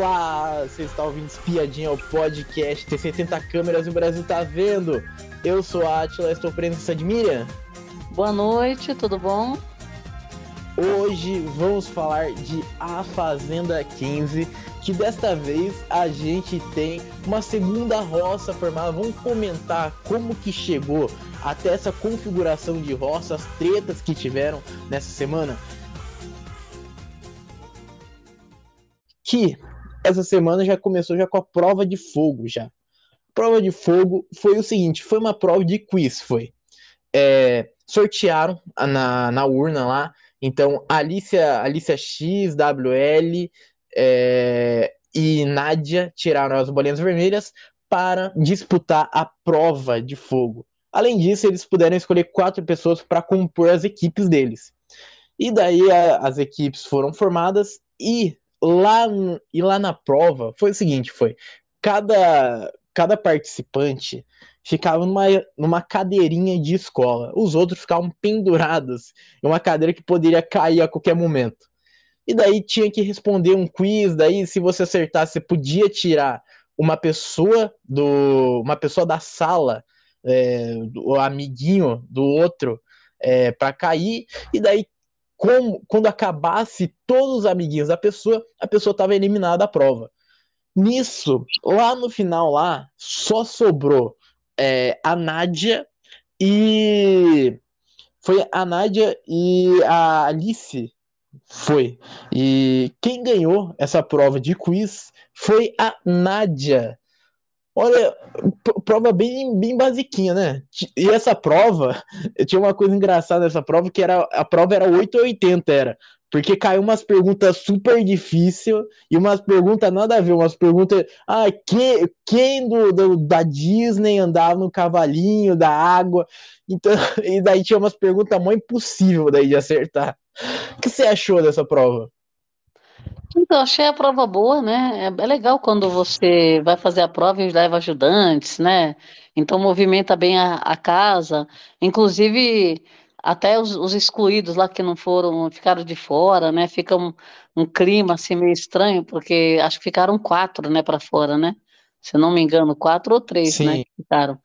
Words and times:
Olá, 0.00 0.66
você 0.66 0.84
está 0.84 1.04
ouvindo 1.04 1.26
Espiadinha, 1.26 1.92
o 1.92 1.98
podcast, 1.98 2.86
tem 2.86 2.96
70 2.96 3.38
câmeras 3.38 3.86
e 3.86 3.90
o 3.90 3.92
Brasil 3.92 4.24
tá 4.24 4.42
vendo. 4.42 5.04
Eu 5.44 5.62
sou 5.62 5.86
a 5.86 6.04
Atila, 6.04 6.32
estou 6.32 6.50
presença 6.50 6.94
de 6.94 7.04
Miriam. 7.04 7.46
Boa 8.12 8.32
noite, 8.32 8.94
tudo 8.94 9.18
bom? 9.18 9.58
Hoje 10.74 11.40
vamos 11.54 11.86
falar 11.86 12.32
de 12.32 12.64
A 12.80 13.04
Fazenda 13.04 13.84
15, 13.84 14.48
que 14.80 14.94
desta 14.94 15.36
vez 15.36 15.74
a 15.90 16.08
gente 16.08 16.58
tem 16.74 17.02
uma 17.26 17.42
segunda 17.42 18.00
roça 18.00 18.54
formada. 18.54 18.92
Vamos 18.92 19.14
comentar 19.16 19.92
como 20.04 20.34
que 20.34 20.50
chegou 20.50 21.10
até 21.44 21.74
essa 21.74 21.92
configuração 21.92 22.80
de 22.80 22.94
roça, 22.94 23.34
as 23.34 23.44
tretas 23.58 24.00
que 24.00 24.14
tiveram 24.14 24.62
nessa 24.88 25.10
semana. 25.10 25.58
Que 29.22 29.58
essa 30.04 30.22
semana 30.22 30.64
já 30.64 30.76
começou 30.76 31.16
já 31.16 31.26
com 31.26 31.38
a 31.38 31.42
prova 31.42 31.84
de 31.84 31.96
fogo 31.96 32.48
já. 32.48 32.70
Prova 33.34 33.62
de 33.62 33.70
fogo 33.70 34.26
foi 34.36 34.58
o 34.58 34.62
seguinte, 34.62 35.02
foi 35.02 35.18
uma 35.18 35.32
prova 35.32 35.64
de 35.64 35.78
quiz, 35.78 36.20
foi. 36.20 36.52
É, 37.14 37.70
sortearam 37.86 38.60
na, 38.78 39.30
na 39.30 39.46
urna 39.46 39.86
lá, 39.86 40.14
então 40.40 40.84
Alicia, 40.88 41.60
Alicia 41.60 41.96
X, 41.96 42.54
WL 42.54 43.50
é, 43.96 44.92
e 45.14 45.44
Nádia 45.44 46.12
tiraram 46.16 46.56
as 46.56 46.70
bolinhas 46.70 47.00
vermelhas 47.00 47.52
para 47.88 48.32
disputar 48.36 49.08
a 49.12 49.28
prova 49.44 50.00
de 50.00 50.14
fogo. 50.14 50.66
Além 50.92 51.18
disso, 51.18 51.46
eles 51.46 51.64
puderam 51.64 51.96
escolher 51.96 52.30
quatro 52.32 52.64
pessoas 52.64 53.02
para 53.02 53.22
compor 53.22 53.68
as 53.68 53.84
equipes 53.84 54.28
deles. 54.28 54.72
E 55.38 55.52
daí 55.52 55.90
a, 55.90 56.18
as 56.18 56.38
equipes 56.38 56.84
foram 56.84 57.12
formadas 57.12 57.80
e 58.00 58.36
lá, 58.62 59.06
e 59.52 59.62
lá 59.62 59.78
na 59.78 59.92
prova 59.92 60.52
foi 60.58 60.70
o 60.70 60.74
seguinte, 60.74 61.10
foi 61.10 61.36
cada, 61.80 62.72
cada 62.94 63.16
participante 63.16 64.24
ficava 64.62 65.06
numa, 65.06 65.24
numa 65.56 65.82
cadeirinha 65.82 66.60
de 66.60 66.74
escola. 66.74 67.32
Os 67.34 67.54
outros 67.54 67.80
ficavam 67.80 68.10
pendurados 68.20 69.12
em 69.42 69.46
uma 69.46 69.58
cadeira 69.58 69.92
que 69.92 70.02
poderia 70.02 70.42
cair 70.42 70.80
a 70.80 70.88
qualquer 70.88 71.14
momento. 71.14 71.68
E 72.26 72.34
daí 72.34 72.62
tinha 72.62 72.90
que 72.90 73.02
responder 73.02 73.54
um 73.54 73.66
quiz, 73.66 74.14
daí 74.14 74.46
se 74.46 74.60
você 74.60 74.84
acertasse, 74.84 75.32
você 75.32 75.40
podia 75.40 75.88
tirar 75.88 76.42
uma 76.76 76.96
pessoa 76.96 77.74
do 77.84 78.60
uma 78.60 78.76
pessoa 78.76 79.04
da 79.06 79.18
sala, 79.18 79.82
é, 80.24 80.74
o 80.96 81.16
amiguinho 81.16 82.04
do 82.08 82.22
outro 82.22 82.80
é, 83.20 83.50
para 83.52 83.72
cair, 83.72 84.26
e 84.52 84.60
daí 84.60 84.86
quando 85.88 86.06
acabasse 86.06 86.94
todos 87.06 87.38
os 87.38 87.46
amiguinhos 87.46 87.88
da 87.88 87.96
pessoa, 87.96 88.44
a 88.60 88.66
pessoa 88.66 88.92
estava 88.92 89.14
eliminada 89.14 89.56
da 89.56 89.68
prova. 89.68 90.10
Nisso, 90.76 91.46
lá 91.64 91.94
no 91.96 92.10
final 92.10 92.52
lá, 92.52 92.88
só 92.94 93.42
sobrou 93.42 94.16
é, 94.58 95.00
a 95.02 95.16
Nádia 95.16 95.86
e 96.38 97.58
foi 98.20 98.46
a 98.52 98.66
Nádia 98.66 99.18
e 99.26 99.82
a 99.84 100.26
Alice 100.26 100.92
foi. 101.46 101.98
E 102.30 102.92
quem 103.00 103.22
ganhou 103.22 103.74
essa 103.78 104.02
prova 104.02 104.38
de 104.38 104.54
quiz 104.54 105.10
foi 105.34 105.72
a 105.80 105.96
Nádia. 106.04 106.99
Olha, 107.80 108.14
prova 108.84 109.10
bem, 109.10 109.58
bem 109.58 109.74
basiquinha, 109.74 110.34
né? 110.34 110.62
E 110.94 111.08
essa 111.08 111.34
prova, 111.34 112.02
tinha 112.46 112.58
uma 112.60 112.74
coisa 112.74 112.94
engraçada 112.94 113.46
nessa 113.46 113.62
prova, 113.62 113.90
que 113.90 114.02
era 114.02 114.28
a 114.32 114.44
prova 114.44 114.74
era 114.74 114.86
8 114.86 115.16
ou 115.16 115.24
80, 115.24 115.72
era. 115.72 115.98
Porque 116.30 116.56
caiu 116.56 116.82
umas 116.82 117.02
perguntas 117.02 117.56
super 117.56 118.04
difíceis 118.04 118.84
e 119.10 119.16
umas 119.16 119.40
perguntas 119.40 119.90
nada 119.90 120.16
a 120.16 120.20
ver, 120.20 120.34
umas 120.34 120.54
perguntas. 120.54 121.06
Ah, 121.26 121.46
que, 121.50 122.12
quem 122.26 122.68
do, 122.68 122.92
do, 122.92 123.16
da 123.16 123.42
Disney 123.42 124.18
andava 124.18 124.60
no 124.60 124.70
cavalinho 124.70 125.56
da 125.56 125.70
água? 125.70 126.26
Então, 126.68 126.92
e 127.24 127.40
daí 127.40 127.64
tinha 127.64 127.78
umas 127.78 127.96
perguntas 127.96 128.38
muito 128.38 128.62
impossível 128.62 129.30
daí 129.30 129.48
de 129.48 129.56
acertar. 129.56 130.18
O 130.76 130.82
que 130.82 130.90
você 130.90 131.04
achou 131.04 131.42
dessa 131.42 131.64
prova? 131.64 132.10
Então, 133.40 133.62
achei 133.62 133.86
a 133.86 133.92
prova 133.92 134.26
boa, 134.26 134.60
né? 134.60 135.06
É, 135.06 135.22
é 135.22 135.26
legal 135.26 135.58
quando 135.58 135.88
você 135.88 136.60
vai 136.62 136.76
fazer 136.76 137.00
a 137.00 137.08
prova 137.08 137.42
e 137.42 137.50
leva 137.50 137.78
ajudantes, 137.78 138.58
né? 138.58 138.94
Então 139.34 139.58
movimenta 139.58 140.14
bem 140.14 140.38
a, 140.38 140.56
a 140.56 140.76
casa. 140.76 141.48
Inclusive, 141.80 142.84
até 143.22 143.58
os, 143.58 143.74
os, 143.74 143.94
excluídos 143.94 144.56
lá 144.56 144.68
que 144.68 144.82
não 144.82 144.94
foram, 144.94 145.50
ficaram 145.50 145.82
de 145.82 145.96
fora, 145.96 146.52
né? 146.52 146.68
Fica 146.68 146.94
um, 146.94 147.14
um 147.56 147.64
clima 147.64 148.12
assim 148.14 148.36
meio 148.36 148.52
estranho, 148.52 149.02
porque 149.02 149.58
acho 149.62 149.78
que 149.78 149.84
ficaram 149.84 150.18
quatro, 150.18 150.68
né, 150.68 150.82
para 150.82 151.00
fora, 151.00 151.38
né? 151.38 151.56
Se 151.98 152.18
não 152.18 152.30
me 152.30 152.42
engano, 152.42 152.76
quatro 152.76 153.14
ou 153.14 153.20
três, 153.22 153.58
né, 153.60 153.72
Sim. 153.72 153.78
né? 153.78 153.84
Que 153.84 154.02
ficaram. 154.02 154.38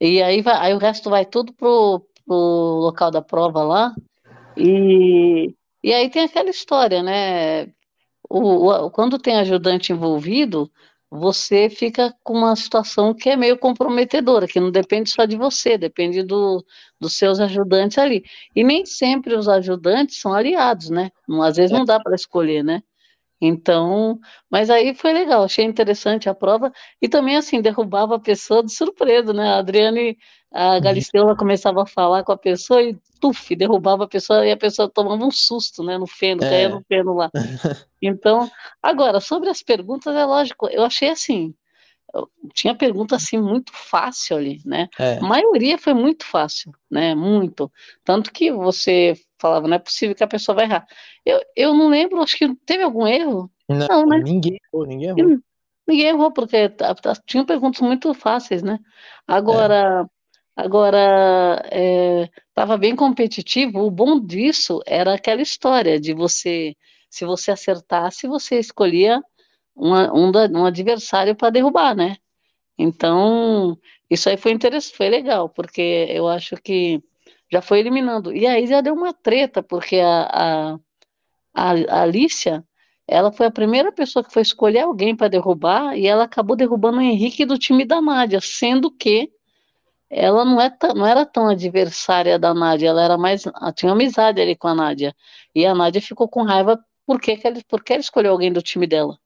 E 0.00 0.22
aí, 0.22 0.40
vai, 0.40 0.54
aí 0.56 0.72
o 0.74 0.78
resto 0.78 1.10
vai 1.10 1.26
tudo 1.26 1.52
pro, 1.52 2.06
pro 2.24 2.36
local 2.80 3.10
da 3.10 3.22
prova 3.22 3.64
lá. 3.64 3.92
E, 4.56 5.52
e 5.82 5.92
aí 5.92 6.08
tem 6.10 6.22
aquela 6.22 6.50
história, 6.50 7.02
né? 7.02 7.72
O, 8.28 8.68
o, 8.68 8.90
quando 8.90 9.18
tem 9.18 9.36
ajudante 9.36 9.92
envolvido, 9.92 10.70
você 11.10 11.70
fica 11.70 12.14
com 12.22 12.34
uma 12.34 12.56
situação 12.56 13.14
que 13.14 13.30
é 13.30 13.36
meio 13.36 13.56
comprometedora, 13.58 14.46
que 14.46 14.60
não 14.60 14.70
depende 14.70 15.10
só 15.10 15.24
de 15.24 15.36
você, 15.36 15.78
depende 15.78 16.22
do, 16.22 16.64
dos 17.00 17.16
seus 17.16 17.38
ajudantes 17.40 17.96
ali. 17.98 18.24
E 18.54 18.64
nem 18.64 18.84
sempre 18.84 19.34
os 19.34 19.48
ajudantes 19.48 20.20
são 20.20 20.34
aliados, 20.34 20.90
né? 20.90 21.10
Às 21.42 21.56
vezes 21.56 21.70
não 21.70 21.84
dá 21.84 22.00
para 22.00 22.14
escolher, 22.14 22.64
né? 22.64 22.82
Então, 23.40 24.18
mas 24.50 24.70
aí 24.70 24.94
foi 24.94 25.12
legal, 25.12 25.44
achei 25.44 25.64
interessante 25.64 26.28
a 26.28 26.34
prova 26.34 26.72
e 27.02 27.08
também 27.08 27.36
assim 27.36 27.60
derrubava 27.60 28.16
a 28.16 28.18
pessoa 28.18 28.64
de 28.64 28.72
surpresa, 28.72 29.32
né? 29.32 29.48
A 29.50 29.58
Adriane, 29.58 30.16
a 30.52 30.78
Galisteu, 30.80 31.36
começava 31.36 31.82
a 31.82 31.86
falar 31.86 32.24
com 32.24 32.32
a 32.32 32.38
pessoa 32.38 32.82
e 32.82 32.96
tuf, 33.20 33.54
derrubava 33.54 34.04
a 34.04 34.08
pessoa 34.08 34.46
e 34.46 34.50
a 34.50 34.56
pessoa 34.56 34.88
tomava 34.88 35.22
um 35.24 35.30
susto, 35.30 35.82
né? 35.82 35.98
No 35.98 36.06
feno, 36.06 36.42
é. 36.44 36.48
caía 36.48 36.68
no 36.70 36.82
feno 36.88 37.14
lá. 37.14 37.30
Então, 38.02 38.48
agora 38.82 39.20
sobre 39.20 39.48
as 39.48 39.62
perguntas 39.62 40.14
é 40.14 40.24
lógico, 40.24 40.68
eu 40.68 40.84
achei 40.84 41.08
assim, 41.08 41.54
tinha 42.54 42.74
pergunta 42.74 43.16
assim 43.16 43.38
muito 43.38 43.72
fácil 43.72 44.36
ali, 44.36 44.60
né? 44.64 44.88
É. 44.98 45.18
A 45.18 45.20
maioria 45.20 45.78
foi 45.78 45.94
muito 45.94 46.24
fácil, 46.24 46.72
né? 46.90 47.14
Muito. 47.14 47.70
Tanto 48.04 48.32
que 48.32 48.50
você 48.50 49.14
falava, 49.38 49.68
não 49.68 49.76
é 49.76 49.78
possível 49.78 50.14
que 50.14 50.24
a 50.24 50.28
pessoa 50.28 50.56
vai 50.56 50.64
errar. 50.64 50.86
Eu, 51.24 51.40
eu 51.54 51.74
não 51.74 51.88
lembro, 51.88 52.22
acho 52.22 52.36
que 52.36 52.54
teve 52.64 52.82
algum 52.82 53.06
erro. 53.06 53.50
Não, 53.68 53.86
não 53.86 54.06
né? 54.06 54.22
Ninguém 54.24 54.58
errou, 54.72 54.86
ninguém 54.86 55.08
errou. 55.08 55.38
Ninguém 55.86 56.06
errou, 56.06 56.32
porque 56.32 56.72
tinham 57.26 57.44
perguntas 57.44 57.80
muito 57.80 58.12
fáceis, 58.12 58.62
né? 58.62 58.78
Agora, 59.26 60.04
é. 60.58 60.62
agora 60.62 61.62
estava 62.48 62.74
é, 62.74 62.78
bem 62.78 62.96
competitivo. 62.96 63.80
O 63.80 63.90
bom 63.90 64.18
disso 64.18 64.80
era 64.84 65.14
aquela 65.14 65.42
história 65.42 66.00
de 66.00 66.12
você, 66.12 66.74
se 67.08 67.24
você 67.24 67.52
acertasse, 67.52 68.26
você 68.26 68.58
escolhia 68.58 69.22
um, 69.76 70.30
um 70.58 70.64
adversário 70.64 71.34
para 71.36 71.50
derrubar, 71.50 71.94
né? 71.94 72.16
Então, 72.78 73.78
isso 74.10 74.28
aí 74.28 74.36
foi 74.36 74.52
interessante, 74.52 74.96
foi 74.96 75.08
legal, 75.08 75.48
porque 75.48 76.06
eu 76.10 76.28
acho 76.28 76.56
que 76.56 77.02
já 77.50 77.62
foi 77.62 77.80
eliminando. 77.80 78.32
E 78.34 78.46
aí 78.46 78.66
já 78.66 78.80
deu 78.80 78.94
uma 78.94 79.12
treta, 79.12 79.62
porque 79.62 79.96
a, 80.00 80.78
a, 81.54 81.70
a 81.88 82.02
Alicia, 82.02 82.64
ela 83.06 83.32
foi 83.32 83.46
a 83.46 83.50
primeira 83.50 83.92
pessoa 83.92 84.24
que 84.24 84.32
foi 84.32 84.42
escolher 84.42 84.80
alguém 84.80 85.16
para 85.16 85.28
derrubar, 85.28 85.96
e 85.96 86.06
ela 86.06 86.24
acabou 86.24 86.56
derrubando 86.56 86.98
o 86.98 87.02
Henrique 87.02 87.44
do 87.44 87.58
time 87.58 87.84
da 87.84 88.00
Nádia, 88.00 88.40
sendo 88.40 88.90
que 88.90 89.30
ela 90.08 90.44
não, 90.44 90.60
é 90.60 90.70
não 90.94 91.06
era 91.06 91.26
tão 91.26 91.48
adversária 91.48 92.38
da 92.38 92.54
Nádia, 92.54 92.88
ela 92.88 93.02
era 93.02 93.18
mais. 93.18 93.44
tinha 93.74 93.92
amizade 93.92 94.40
ali 94.40 94.54
com 94.56 94.68
a 94.68 94.74
Nádia. 94.74 95.14
E 95.54 95.66
a 95.66 95.74
Nádia 95.74 96.00
ficou 96.00 96.28
com 96.28 96.42
raiva 96.42 96.78
porque, 97.06 97.36
que 97.36 97.46
ela, 97.46 97.56
porque 97.68 97.92
ela 97.92 98.00
escolheu 98.00 98.32
alguém 98.32 98.52
do 98.52 98.62
time 98.62 98.86
dela. 98.86 99.18